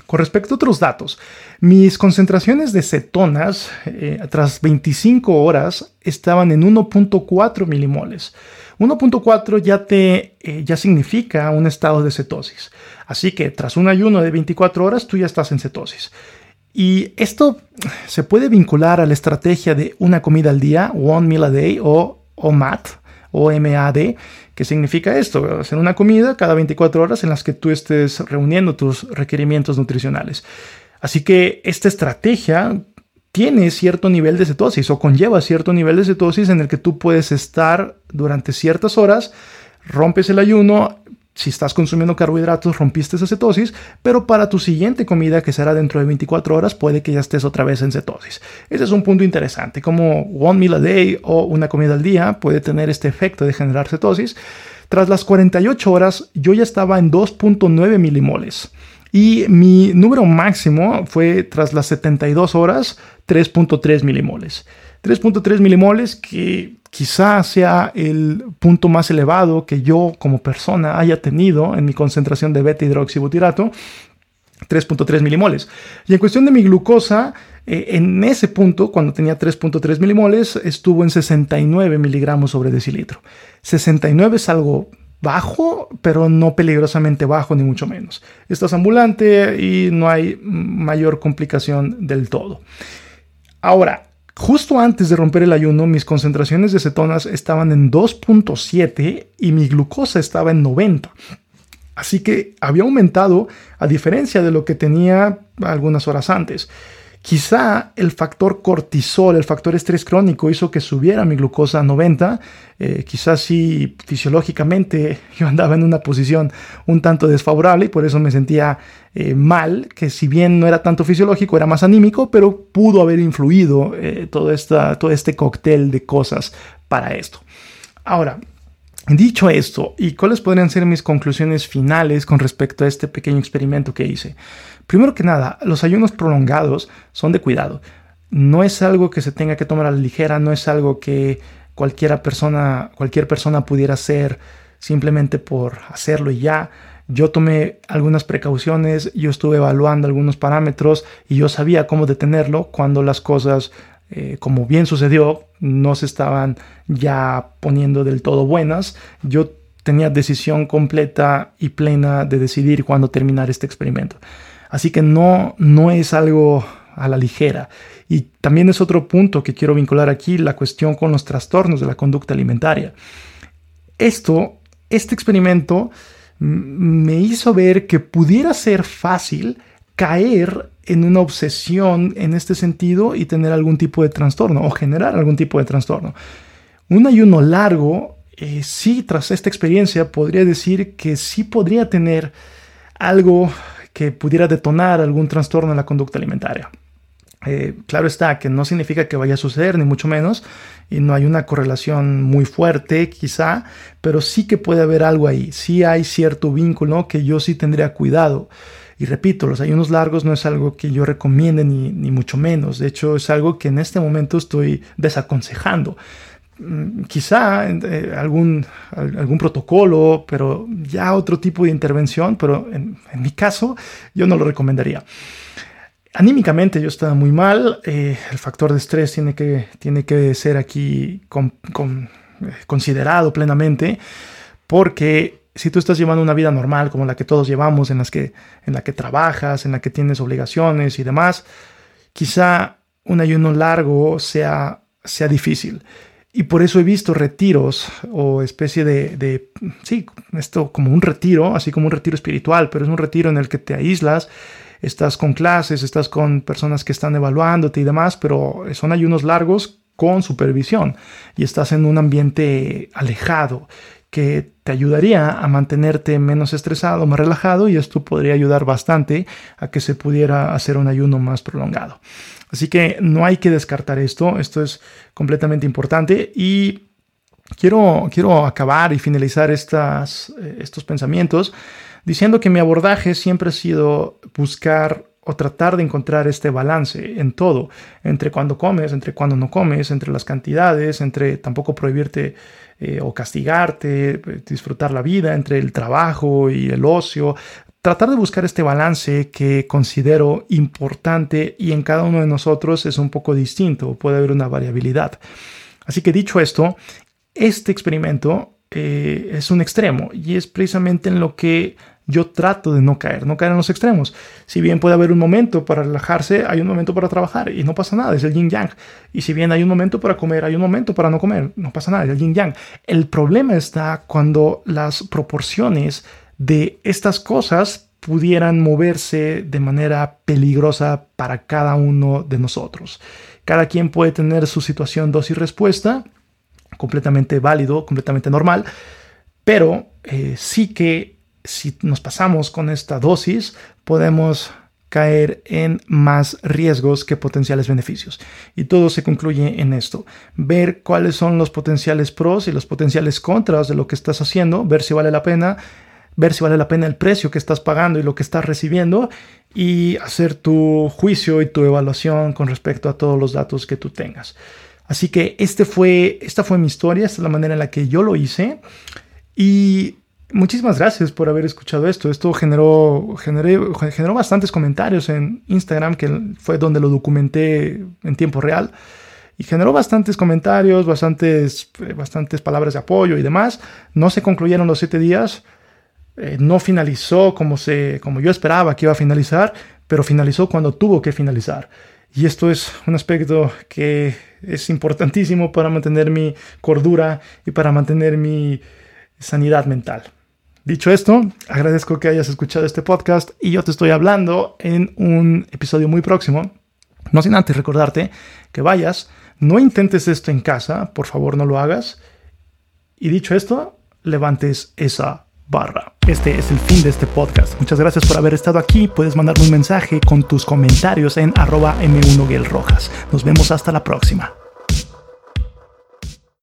Con 0.05 0.19
respecto 0.19 0.53
a 0.53 0.57
otros 0.57 0.79
datos, 0.79 1.17
mis 1.59 1.97
concentraciones 1.97 2.71
de 2.73 2.83
cetonas 2.83 3.71
eh, 3.85 4.19
tras 4.29 4.61
25 4.61 5.43
horas 5.43 5.95
estaban 6.01 6.51
en 6.51 6.61
1.4 6.61 7.65
milimoles. 7.65 8.35
1.4 8.79 9.61
ya, 9.61 9.85
te, 9.85 10.35
eh, 10.39 10.63
ya 10.63 10.77
significa 10.77 11.49
un 11.51 11.67
estado 11.67 12.03
de 12.03 12.11
cetosis. 12.11 12.71
Así 13.07 13.31
que 13.31 13.49
tras 13.51 13.77
un 13.77 13.87
ayuno 13.87 14.21
de 14.21 14.31
24 14.31 14.83
horas 14.83 15.07
tú 15.07 15.17
ya 15.17 15.25
estás 15.25 15.51
en 15.51 15.59
cetosis. 15.59 16.11
Y 16.73 17.13
esto 17.15 17.57
se 18.07 18.23
puede 18.23 18.49
vincular 18.49 18.99
a 18.99 19.05
la 19.05 19.13
estrategia 19.13 19.75
de 19.75 19.95
una 19.97 20.21
comida 20.21 20.49
al 20.49 20.59
día, 20.59 20.91
one 20.93 21.27
meal 21.27 21.45
a 21.45 21.49
day 21.49 21.79
o 21.81 22.25
OMAD, 22.35 22.81
o 23.31 23.51
MAD, 23.51 24.15
¿Qué 24.55 24.63
significa 24.63 25.17
esto? 25.17 25.59
Hacer 25.59 25.77
una 25.77 25.95
comida 25.95 26.37
cada 26.37 26.53
24 26.53 27.01
horas 27.01 27.23
en 27.25 27.29
las 27.29 27.43
que 27.43 27.51
tú 27.51 27.71
estés 27.71 28.21
reuniendo 28.21 28.77
tus 28.77 29.03
requerimientos 29.09 29.77
nutricionales. 29.77 30.45
Así 31.01 31.25
que 31.25 31.61
esta 31.65 31.89
estrategia 31.89 32.81
tiene 33.35 33.69
cierto 33.69 34.09
nivel 34.09 34.37
de 34.37 34.45
cetosis 34.45 34.89
o 34.89 34.97
conlleva 34.97 35.41
cierto 35.41 35.73
nivel 35.73 35.97
de 35.97 36.05
cetosis 36.05 36.47
en 36.47 36.61
el 36.61 36.69
que 36.69 36.77
tú 36.77 36.97
puedes 36.97 37.33
estar 37.33 37.97
durante 38.13 38.53
ciertas 38.53 38.97
horas, 38.97 39.33
rompes 39.85 40.29
el 40.29 40.39
ayuno, 40.39 40.99
si 41.33 41.49
estás 41.49 41.73
consumiendo 41.73 42.15
carbohidratos, 42.15 42.77
rompiste 42.77 43.17
esa 43.17 43.27
cetosis, 43.27 43.73
pero 44.01 44.25
para 44.25 44.47
tu 44.47 44.57
siguiente 44.57 45.05
comida, 45.05 45.41
que 45.41 45.51
será 45.51 45.73
dentro 45.73 45.99
de 45.99 46.05
24 46.05 46.55
horas, 46.55 46.75
puede 46.75 47.01
que 47.03 47.11
ya 47.11 47.19
estés 47.19 47.43
otra 47.43 47.65
vez 47.65 47.81
en 47.81 47.91
cetosis. 47.91 48.41
Ese 48.69 48.85
es 48.85 48.91
un 48.91 49.03
punto 49.03 49.25
interesante, 49.25 49.81
como 49.81 50.21
one 50.39 50.57
meal 50.57 50.75
a 50.75 50.79
day 50.79 51.19
o 51.21 51.43
una 51.43 51.67
comida 51.67 51.93
al 51.93 52.03
día 52.03 52.39
puede 52.39 52.61
tener 52.61 52.89
este 52.89 53.09
efecto 53.09 53.43
de 53.43 53.51
generar 53.51 53.89
cetosis. 53.89 54.37
Tras 54.87 55.09
las 55.09 55.25
48 55.25 55.91
horas, 55.91 56.29
yo 56.35 56.53
ya 56.53 56.63
estaba 56.63 56.99
en 56.99 57.11
2.9 57.11 57.97
milimoles. 57.99 58.71
Y 59.15 59.45
mi 59.47 59.93
número 59.93 60.25
máximo 60.25 61.05
fue 61.05 61.43
tras 61.43 61.71
las 61.71 61.85
72 61.85 62.53
horas, 62.53 62.99
3.3 63.29 64.03
milimoles. 64.03 64.65
3.3 65.03 65.61
milimoles 65.61 66.17
que 66.17 66.75
quizá 66.89 67.41
sea 67.43 67.93
el 67.95 68.43
punto 68.59 68.89
más 68.89 69.09
elevado 69.09 69.65
que 69.65 69.81
yo 69.81 70.11
como 70.19 70.39
persona 70.39 70.99
haya 70.99 71.21
tenido 71.21 71.77
en 71.77 71.85
mi 71.85 71.93
concentración 71.93 72.51
de 72.51 72.61
beta 72.61 72.83
hidroxibutirato, 72.83 73.71
3.3 74.67 75.21
milimoles. 75.21 75.69
Y 76.07 76.11
en 76.11 76.19
cuestión 76.19 76.43
de 76.43 76.51
mi 76.51 76.63
glucosa, 76.63 77.33
eh, 77.65 77.85
en 77.91 78.21
ese 78.21 78.49
punto, 78.49 78.91
cuando 78.91 79.13
tenía 79.13 79.39
3.3 79.39 79.97
milimoles, 79.97 80.57
estuvo 80.57 81.05
en 81.05 81.09
69 81.09 81.99
miligramos 81.99 82.51
sobre 82.51 82.69
decilitro. 82.69 83.21
69 83.61 84.35
es 84.35 84.49
algo 84.49 84.89
bajo, 85.21 85.89
pero 86.01 86.29
no 86.29 86.55
peligrosamente 86.55 87.25
bajo, 87.25 87.55
ni 87.55 87.63
mucho 87.63 87.87
menos. 87.87 88.23
Estás 88.49 88.73
ambulante 88.73 89.61
y 89.61 89.89
no 89.91 90.09
hay 90.09 90.39
mayor 90.41 91.19
complicación 91.19 92.07
del 92.07 92.29
todo. 92.29 92.61
Ahora, 93.61 94.03
Justo 94.37 94.81
antes 94.81 95.07
de 95.07 95.15
romper 95.15 95.43
el 95.43 95.53
ayuno, 95.53 95.87
mis 95.87 96.03
concentraciones 96.03 96.73
de 96.73 96.81
cetonas 96.81 97.25
estaban 97.25 97.71
en 97.71 97.89
2.7 97.89 99.27
y 99.37 99.51
mi 99.53 99.69
glucosa 99.69 100.19
estaba 100.19 100.51
en 100.51 100.61
90. 100.61 101.09
Así 101.95 102.19
que 102.19 102.55
había 102.59 102.83
aumentado 102.83 103.47
a 103.79 103.87
diferencia 103.87 104.41
de 104.41 104.51
lo 104.51 104.65
que 104.65 104.75
tenía 104.75 105.39
algunas 105.61 106.09
horas 106.09 106.29
antes. 106.29 106.69
Quizá 107.25 107.91
el 107.95 108.11
factor 108.11 108.61
cortisol, 108.61 109.35
el 109.35 109.43
factor 109.43 109.73
estrés 109.73 110.05
crónico 110.05 110.47
hizo 110.51 110.69
que 110.69 110.79
subiera 110.79 111.25
mi 111.25 111.35
glucosa 111.35 111.79
a 111.79 111.83
90. 111.83 112.39
Eh, 112.77 113.03
quizás 113.03 113.47
fisiológicamente 114.05 115.17
yo 115.39 115.47
andaba 115.47 115.73
en 115.73 115.81
una 115.81 116.01
posición 116.01 116.53
un 116.85 117.01
tanto 117.01 117.27
desfavorable 117.27 117.85
y 117.85 117.89
por 117.89 118.05
eso 118.05 118.19
me 118.19 118.29
sentía 118.29 118.77
eh, 119.15 119.33
mal, 119.33 119.89
que 119.95 120.11
si 120.11 120.27
bien 120.27 120.59
no 120.59 120.67
era 120.67 120.83
tanto 120.83 121.03
fisiológico, 121.03 121.57
era 121.57 121.65
más 121.65 121.81
anímico, 121.81 122.29
pero 122.29 122.67
pudo 122.71 123.01
haber 123.01 123.17
influido 123.17 123.93
eh, 123.95 124.27
todo, 124.29 124.51
esta, 124.51 124.99
todo 124.99 125.09
este 125.09 125.35
cóctel 125.35 125.89
de 125.89 126.05
cosas 126.05 126.53
para 126.87 127.15
esto. 127.15 127.39
Ahora, 128.03 128.37
Dicho 129.07 129.51
esto, 129.51 129.93
¿y 129.99 130.13
cuáles 130.13 130.41
podrían 130.41 130.71
ser 130.71 130.83
mis 130.87 131.03
conclusiones 131.03 131.67
finales 131.67 132.25
con 132.25 132.39
respecto 132.39 132.83
a 132.83 132.87
este 132.87 133.07
pequeño 133.07 133.37
experimento 133.37 133.93
que 133.93 134.03
hice? 134.03 134.35
Primero 134.87 135.15
que 135.15 135.23
nada, 135.23 135.57
los 135.63 135.83
ayunos 135.83 136.11
prolongados 136.11 136.89
son 137.11 137.31
de 137.31 137.41
cuidado. 137.41 137.81
No 138.29 138.63
es 138.63 138.81
algo 138.81 139.09
que 139.09 139.21
se 139.21 139.31
tenga 139.31 139.55
que 139.55 139.65
tomar 139.65 139.85
a 139.85 139.91
la 139.91 139.97
ligera, 139.97 140.39
no 140.39 140.51
es 140.51 140.67
algo 140.67 140.99
que 140.99 141.39
cualquiera 141.73 142.23
persona, 142.23 142.91
cualquier 142.95 143.27
persona 143.27 143.65
pudiera 143.65 143.95
hacer 143.95 144.39
simplemente 144.79 145.39
por 145.39 145.79
hacerlo 145.89 146.31
y 146.31 146.39
ya. 146.39 146.69
Yo 147.07 147.29
tomé 147.29 147.79
algunas 147.87 148.23
precauciones, 148.23 149.13
yo 149.13 149.29
estuve 149.29 149.57
evaluando 149.57 150.07
algunos 150.07 150.37
parámetros 150.37 151.05
y 151.29 151.35
yo 151.35 151.49
sabía 151.49 151.85
cómo 151.85 152.05
detenerlo 152.07 152.65
cuando 152.71 153.03
las 153.03 153.21
cosas 153.21 153.71
eh, 154.11 154.37
como 154.39 154.65
bien 154.65 154.85
sucedió, 154.85 155.45
no 155.59 155.95
se 155.95 156.05
estaban 156.05 156.57
ya 156.87 157.49
poniendo 157.59 158.03
del 158.03 158.21
todo 158.21 158.45
buenas. 158.45 158.95
Yo 159.23 159.51
tenía 159.83 160.09
decisión 160.09 160.65
completa 160.67 161.53
y 161.59 161.69
plena 161.69 162.25
de 162.25 162.39
decidir 162.39 162.85
cuándo 162.85 163.09
terminar 163.09 163.49
este 163.49 163.65
experimento. 163.65 164.17
Así 164.69 164.91
que 164.91 165.01
no, 165.01 165.55
no 165.57 165.91
es 165.91 166.13
algo 166.13 166.65
a 166.95 167.07
la 167.07 167.17
ligera. 167.17 167.69
Y 168.07 168.21
también 168.41 168.69
es 168.69 168.81
otro 168.81 169.07
punto 169.07 169.43
que 169.43 169.53
quiero 169.53 169.73
vincular 169.73 170.09
aquí, 170.09 170.37
la 170.37 170.55
cuestión 170.55 170.95
con 170.95 171.11
los 171.11 171.25
trastornos 171.25 171.79
de 171.79 171.87
la 171.87 171.95
conducta 171.95 172.33
alimentaria. 172.33 172.93
Esto, 173.97 174.57
este 174.89 175.15
experimento 175.15 175.91
me 176.39 177.15
hizo 177.15 177.53
ver 177.53 177.87
que 177.87 177.99
pudiera 177.99 178.53
ser 178.53 178.83
fácil 178.83 179.59
caer 179.95 180.69
en 180.83 181.03
una 181.03 181.21
obsesión 181.21 182.13
en 182.17 182.33
este 182.33 182.53
sentido 182.53 183.15
y 183.15 183.25
tener 183.25 183.51
algún 183.51 183.77
tipo 183.77 184.03
de 184.03 184.09
trastorno 184.09 184.61
o 184.61 184.69
generar 184.69 185.15
algún 185.15 185.35
tipo 185.35 185.57
de 185.57 185.65
trastorno. 185.65 186.13
Un 186.89 187.07
ayuno 187.07 187.41
largo, 187.41 188.17
eh, 188.37 188.61
sí, 188.63 189.01
tras 189.03 189.31
esta 189.31 189.49
experiencia, 189.49 190.11
podría 190.11 190.45
decir 190.45 190.95
que 190.95 191.15
sí 191.15 191.43
podría 191.43 191.89
tener 191.89 192.33
algo 192.99 193.49
que 193.95 194.11
pudiera 194.11 194.49
detonar 194.49 194.99
algún 194.99 195.29
trastorno 195.29 195.71
en 195.71 195.77
la 195.77 195.85
conducta 195.85 196.19
alimentaria. 196.19 196.69
Eh, 197.45 197.75
claro 197.87 198.07
está 198.07 198.39
que 198.39 198.49
no 198.49 198.65
significa 198.65 199.07
que 199.07 199.15
vaya 199.15 199.35
a 199.35 199.37
suceder, 199.37 199.77
ni 199.77 199.85
mucho 199.85 200.09
menos, 200.09 200.43
y 200.89 200.99
no 200.99 201.13
hay 201.13 201.23
una 201.23 201.45
correlación 201.45 202.21
muy 202.21 202.43
fuerte 202.43 203.09
quizá, 203.09 203.63
pero 204.01 204.19
sí 204.19 204.47
que 204.47 204.57
puede 204.57 204.81
haber 204.81 205.01
algo 205.01 205.29
ahí, 205.29 205.53
sí 205.53 205.85
hay 205.85 206.03
cierto 206.03 206.51
vínculo 206.51 207.07
que 207.07 207.23
yo 207.23 207.39
sí 207.39 207.55
tendría 207.55 207.93
cuidado. 207.93 208.49
Y 208.97 209.05
repito, 209.05 209.47
los 209.47 209.61
ayunos 209.61 209.89
largos 209.89 210.25
no 210.25 210.33
es 210.33 210.45
algo 210.45 210.75
que 210.75 210.91
yo 210.91 211.05
recomiende 211.05 211.63
ni, 211.63 212.11
mucho 212.11 212.35
menos. 212.35 212.79
De 212.79 212.87
hecho, 212.87 213.15
es 213.15 213.29
algo 213.29 213.57
que 213.59 213.69
en 213.69 213.79
este 213.79 213.99
momento 213.99 214.37
estoy 214.37 214.83
desaconsejando. 214.97 215.97
Mm, 216.57 217.03
quizá 217.03 217.69
eh, 217.69 218.13
algún, 218.17 218.65
algún 218.91 219.37
protocolo, 219.37 220.23
pero 220.25 220.65
ya 220.83 221.13
otro 221.13 221.37
tipo 221.37 221.65
de 221.65 221.71
intervención, 221.71 222.37
pero 222.37 222.69
en, 222.71 222.97
mi 223.15 223.31
caso 223.31 223.75
yo 224.13 224.25
no 224.25 224.37
lo 224.37 224.45
recomendaría. 224.45 225.03
Anímicamente 226.13 226.81
yo 226.81 226.87
estaba 226.87 227.13
muy 227.13 227.33
mal, 227.33 227.81
eh, 227.83 228.17
el 228.31 228.37
factor 228.37 228.71
de 228.71 228.77
estrés 228.77 229.11
tiene 229.11 229.35
que, 229.35 229.67
tiene 229.79 230.05
que 230.05 230.33
ser 230.33 230.55
aquí 230.55 231.21
eh, 231.21 232.51
considerado 232.65 233.33
plenamente 233.33 233.99
porque 234.65 235.41
si 235.55 235.69
tú 235.69 235.79
estás 235.79 235.97
llevando 235.97 236.21
una 236.21 236.33
vida 236.33 236.51
normal 236.51 236.89
como 236.89 237.05
la 237.05 237.15
que 237.15 237.25
todos 237.25 237.47
llevamos, 237.49 237.91
en, 237.91 237.97
las 237.97 238.11
que, 238.11 238.31
en 238.65 238.73
la 238.73 238.81
que 238.81 238.93
trabajas, 238.93 239.65
en 239.65 239.73
la 239.73 239.81
que 239.81 239.89
tienes 239.89 240.21
obligaciones 240.21 240.99
y 240.99 241.03
demás, 241.03 241.45
quizá 242.13 242.77
un 243.03 243.19
ayuno 243.19 243.51
largo 243.51 244.19
sea, 244.19 244.79
sea 245.03 245.27
difícil. 245.27 245.83
Y 246.37 246.43
por 246.43 246.61
eso 246.61 246.81
he 246.81 246.83
visto 246.83 247.13
retiros 247.13 247.87
o 248.11 248.41
especie 248.41 248.83
de, 248.83 249.15
de, 249.15 249.51
sí, 249.83 250.05
esto 250.33 250.69
como 250.73 250.91
un 250.91 251.01
retiro, 251.01 251.55
así 251.55 251.71
como 251.71 251.85
un 251.85 251.93
retiro 251.93 252.13
espiritual, 252.13 252.69
pero 252.69 252.83
es 252.83 252.91
un 252.91 252.97
retiro 252.97 253.29
en 253.29 253.37
el 253.37 253.47
que 253.47 253.57
te 253.57 253.73
aíslas, 253.73 254.27
estás 254.81 255.15
con 255.15 255.31
clases, 255.31 255.81
estás 255.81 256.09
con 256.09 256.41
personas 256.41 256.83
que 256.83 256.91
están 256.91 257.15
evaluándote 257.15 257.79
y 257.79 257.85
demás, 257.85 258.17
pero 258.17 258.65
son 258.73 258.91
ayunos 258.91 259.23
largos 259.23 259.79
con 259.95 260.23
supervisión 260.23 260.97
y 261.37 261.45
estás 261.45 261.71
en 261.71 261.85
un 261.85 261.97
ambiente 261.97 262.89
alejado 262.93 263.69
que 264.09 264.51
te 264.65 264.73
ayudaría 264.73 265.39
a 265.39 265.47
mantenerte 265.47 266.19
menos 266.19 266.53
estresado, 266.53 267.05
más 267.05 267.17
relajado 267.17 267.69
y 267.69 267.77
esto 267.77 268.03
podría 268.03 268.33
ayudar 268.33 268.65
bastante 268.65 269.25
a 269.57 269.69
que 269.69 269.79
se 269.79 269.95
pudiera 269.95 270.53
hacer 270.53 270.75
un 270.75 270.89
ayuno 270.89 271.17
más 271.17 271.41
prolongado. 271.41 272.01
Así 272.49 272.67
que 272.67 272.97
no 273.01 273.25
hay 273.25 273.37
que 273.37 273.49
descartar 273.49 273.99
esto, 273.99 274.39
esto 274.39 274.61
es 274.61 274.79
completamente 275.13 275.65
importante 275.65 276.31
y 276.35 276.89
quiero, 277.57 278.09
quiero 278.11 278.45
acabar 278.45 278.93
y 278.93 278.99
finalizar 278.99 279.51
estas, 279.51 280.33
eh, 280.41 280.57
estos 280.59 280.83
pensamientos 280.83 281.53
diciendo 282.05 282.39
que 282.39 282.49
mi 282.49 282.59
abordaje 282.59 283.15
siempre 283.15 283.49
ha 283.49 283.51
sido 283.51 284.19
buscar 284.35 285.05
o 285.27 285.35
tratar 285.35 285.75
de 285.75 285.83
encontrar 285.83 286.27
este 286.27 286.51
balance 286.51 287.19
en 287.19 287.33
todo, 287.33 287.69
entre 288.03 288.29
cuando 288.29 288.59
comes, 288.59 288.93
entre 288.93 289.15
cuando 289.15 289.35
no 289.35 289.49
comes, 289.49 289.89
entre 289.89 290.11
las 290.11 290.23
cantidades, 290.23 291.01
entre 291.01 291.37
tampoco 291.37 291.73
prohibirte 291.73 292.35
eh, 292.77 292.99
o 293.01 293.11
castigarte, 293.11 294.11
eh, 294.11 294.21
disfrutar 294.45 294.91
la 294.91 295.01
vida, 295.01 295.33
entre 295.33 295.57
el 295.57 295.71
trabajo 295.71 296.51
y 296.51 296.69
el 296.69 296.85
ocio. 296.85 297.35
Tratar 297.85 298.09
de 298.09 298.15
buscar 298.15 298.43
este 298.45 298.63
balance 298.63 299.29
que 299.29 299.67
considero 299.67 300.47
importante 300.49 301.55
y 301.59 301.71
en 301.71 301.83
cada 301.83 302.01
uno 302.01 302.19
de 302.19 302.25
nosotros 302.25 302.83
es 302.87 302.97
un 302.97 303.11
poco 303.11 303.35
distinto, 303.35 303.93
puede 303.93 304.17
haber 304.17 304.31
una 304.31 304.47
variabilidad. 304.47 305.19
Así 305.85 306.01
que 306.01 306.11
dicho 306.11 306.39
esto, 306.39 306.77
este 307.35 307.71
experimento 307.71 308.57
eh, 308.71 309.29
es 309.33 309.51
un 309.51 309.61
extremo 309.61 310.09
y 310.13 310.35
es 310.35 310.47
precisamente 310.47 311.09
en 311.09 311.19
lo 311.19 311.35
que 311.35 311.75
yo 312.07 312.31
trato 312.31 312.73
de 312.73 312.81
no 312.81 312.97
caer, 312.97 313.27
no 313.27 313.37
caer 313.37 313.51
en 313.51 313.57
los 313.57 313.69
extremos. 313.69 314.15
Si 314.47 314.61
bien 314.61 314.79
puede 314.79 314.95
haber 314.95 315.11
un 315.11 315.19
momento 315.19 315.63
para 315.63 315.83
relajarse, 315.83 316.43
hay 316.47 316.61
un 316.61 316.67
momento 316.67 316.95
para 316.95 317.07
trabajar 317.07 317.51
y 317.51 317.63
no 317.63 317.75
pasa 317.75 317.95
nada, 317.95 318.15
es 318.15 318.23
el 318.23 318.33
yin 318.33 318.49
yang. 318.49 318.71
Y 319.13 319.21
si 319.21 319.33
bien 319.33 319.51
hay 319.51 319.61
un 319.61 319.69
momento 319.69 319.99
para 319.99 320.17
comer, 320.17 320.43
hay 320.43 320.55
un 320.55 320.61
momento 320.61 320.95
para 320.95 321.11
no 321.11 321.19
comer, 321.19 321.51
no 321.55 321.71
pasa 321.71 321.91
nada, 321.91 322.05
es 322.05 322.09
el 322.09 322.17
yin 322.17 322.33
yang. 322.33 322.55
El 322.87 323.07
problema 323.07 323.55
está 323.55 324.05
cuando 324.07 324.63
las 324.65 325.03
proporciones 325.03 326.03
de 326.37 326.79
estas 326.83 327.19
cosas 327.19 327.89
pudieran 327.99 328.59
moverse 328.59 329.43
de 329.43 329.59
manera 329.59 330.19
peligrosa 330.25 331.07
para 331.15 331.45
cada 331.45 331.75
uno 331.75 332.23
de 332.23 332.37
nosotros. 332.37 332.99
Cada 333.45 333.67
quien 333.67 333.89
puede 333.89 334.11
tener 334.11 334.47
su 334.47 334.61
situación 334.61 335.11
dosis 335.11 335.37
respuesta, 335.37 336.03
completamente 336.77 337.39
válido, 337.39 337.85
completamente 337.85 338.29
normal, 338.29 338.65
pero 339.43 339.87
eh, 340.03 340.35
sí 340.37 340.73
que 340.73 341.19
si 341.43 341.77
nos 341.81 342.01
pasamos 342.01 342.51
con 342.51 342.69
esta 342.69 342.99
dosis, 342.99 343.55
podemos 343.83 344.51
caer 344.89 345.41
en 345.45 345.81
más 345.87 346.37
riesgos 346.41 347.05
que 347.05 347.17
potenciales 347.17 347.67
beneficios. 347.67 348.19
Y 348.55 348.65
todo 348.65 348.89
se 348.89 349.03
concluye 349.03 349.59
en 349.61 349.73
esto. 349.73 350.05
Ver 350.35 350.83
cuáles 350.83 351.15
son 351.15 351.37
los 351.37 351.49
potenciales 351.49 352.11
pros 352.11 352.47
y 352.47 352.51
los 352.51 352.65
potenciales 352.65 353.19
contras 353.19 353.67
de 353.67 353.75
lo 353.75 353.87
que 353.87 353.95
estás 353.95 354.21
haciendo, 354.21 354.63
ver 354.63 354.81
si 354.83 354.93
vale 354.93 355.11
la 355.11 355.23
pena, 355.23 355.57
ver 356.15 356.33
si 356.33 356.43
vale 356.43 356.57
la 356.57 356.67
pena 356.67 356.87
el 356.87 356.95
precio 356.95 357.31
que 357.31 357.37
estás 357.37 357.59
pagando 357.59 357.99
y 357.99 358.03
lo 358.03 358.15
que 358.15 358.23
estás 358.23 358.45
recibiendo 358.45 359.09
y 359.53 359.97
hacer 359.97 360.35
tu 360.35 360.89
juicio 360.89 361.41
y 361.41 361.47
tu 361.47 361.63
evaluación 361.63 362.33
con 362.33 362.47
respecto 362.47 362.89
a 362.89 362.97
todos 362.97 363.19
los 363.19 363.33
datos 363.33 363.67
que 363.67 363.77
tú 363.77 363.89
tengas. 363.89 364.35
Así 364.85 365.09
que 365.09 365.35
este 365.39 365.65
fue, 365.65 366.19
esta 366.21 366.43
fue 366.43 366.57
mi 366.57 366.67
historia, 366.67 367.05
esta 367.05 367.17
es 367.17 367.23
la 367.23 367.29
manera 367.29 367.53
en 367.53 367.59
la 367.59 367.69
que 367.71 367.87
yo 367.87 368.03
lo 368.03 368.15
hice. 368.15 368.61
Y 369.35 369.97
Muchísimas 370.33 370.79
gracias 370.79 371.11
por 371.11 371.29
haber 371.29 371.45
escuchado 371.45 371.87
esto. 371.87 372.09
Esto 372.09 372.33
generó, 372.33 373.15
generó 373.17 374.13
bastantes 374.13 374.51
comentarios 374.51 375.07
en 375.07 375.43
Instagram, 375.47 375.95
que 375.95 376.33
fue 376.39 376.57
donde 376.57 376.79
lo 376.79 376.89
documenté 376.89 377.85
en 378.03 378.15
tiempo 378.15 378.41
real. 378.41 378.71
Y 379.37 379.43
generó 379.43 379.71
bastantes 379.71 380.17
comentarios, 380.17 380.85
bastantes, 380.85 381.69
bastantes 381.95 382.41
palabras 382.41 382.73
de 382.73 382.79
apoyo 382.79 383.17
y 383.17 383.21
demás. 383.21 383.59
No 383.93 384.09
se 384.09 384.21
concluyeron 384.23 384.65
los 384.65 384.79
siete 384.79 384.97
días. 384.97 385.43
Eh, 386.17 386.37
no 386.39 386.59
finalizó 386.59 387.35
como, 387.35 387.57
se, 387.57 387.99
como 388.01 388.21
yo 388.21 388.31
esperaba 388.31 388.75
que 388.75 388.85
iba 388.85 388.93
a 388.93 388.95
finalizar, 388.95 389.53
pero 389.87 390.03
finalizó 390.03 390.47
cuando 390.47 390.73
tuvo 390.73 391.01
que 391.01 391.11
finalizar. 391.11 391.69
Y 392.13 392.25
esto 392.25 392.49
es 392.49 392.71
un 392.87 392.95
aspecto 392.95 393.51
que 393.67 394.15
es 394.41 394.69
importantísimo 394.69 395.51
para 395.51 395.69
mantener 395.69 396.09
mi 396.09 396.33
cordura 396.61 397.19
y 397.45 397.51
para 397.51 397.73
mantener 397.73 398.17
mi 398.17 398.61
sanidad 399.19 399.65
mental. 399.65 400.03
Dicho 400.63 400.91
esto, 400.91 401.21
agradezco 401.49 401.99
que 401.99 402.07
hayas 402.07 402.29
escuchado 402.29 402.65
este 402.65 402.81
podcast 402.81 403.31
y 403.41 403.51
yo 403.51 403.63
te 403.63 403.71
estoy 403.71 403.89
hablando 403.89 404.55
en 404.59 404.93
un 404.97 405.45
episodio 405.51 405.87
muy 405.89 406.01
próximo. 406.01 406.53
No 407.11 407.21
sin 407.21 407.35
antes 407.35 407.55
recordarte 407.55 408.09
que 408.51 408.61
vayas, 408.61 409.09
no 409.37 409.59
intentes 409.59 410.07
esto 410.07 410.31
en 410.31 410.39
casa, 410.39 410.93
por 410.93 411.05
favor 411.05 411.37
no 411.37 411.45
lo 411.45 411.59
hagas. 411.59 412.01
Y 412.97 413.09
dicho 413.09 413.35
esto, 413.35 413.77
levantes 414.03 414.73
esa 414.77 415.24
barra. 415.47 415.93
Este 416.07 416.37
es 416.37 416.51
el 416.51 416.59
fin 416.59 416.83
de 416.83 416.89
este 416.89 417.07
podcast. 417.07 417.59
Muchas 417.59 417.79
gracias 417.79 418.05
por 418.05 418.17
haber 418.17 418.33
estado 418.33 418.59
aquí. 418.59 418.87
Puedes 418.87 419.15
mandarme 419.15 419.45
un 419.45 419.51
mensaje 419.51 419.99
con 419.99 420.23
tus 420.23 420.45
comentarios 420.45 421.17
en 421.17 421.33
arroba 421.35 421.75
m 421.81 421.99
1 421.99 422.27
Nos 423.11 423.23
vemos 423.23 423.51
hasta 423.51 423.71
la 423.71 423.83
próxima. 423.83 424.44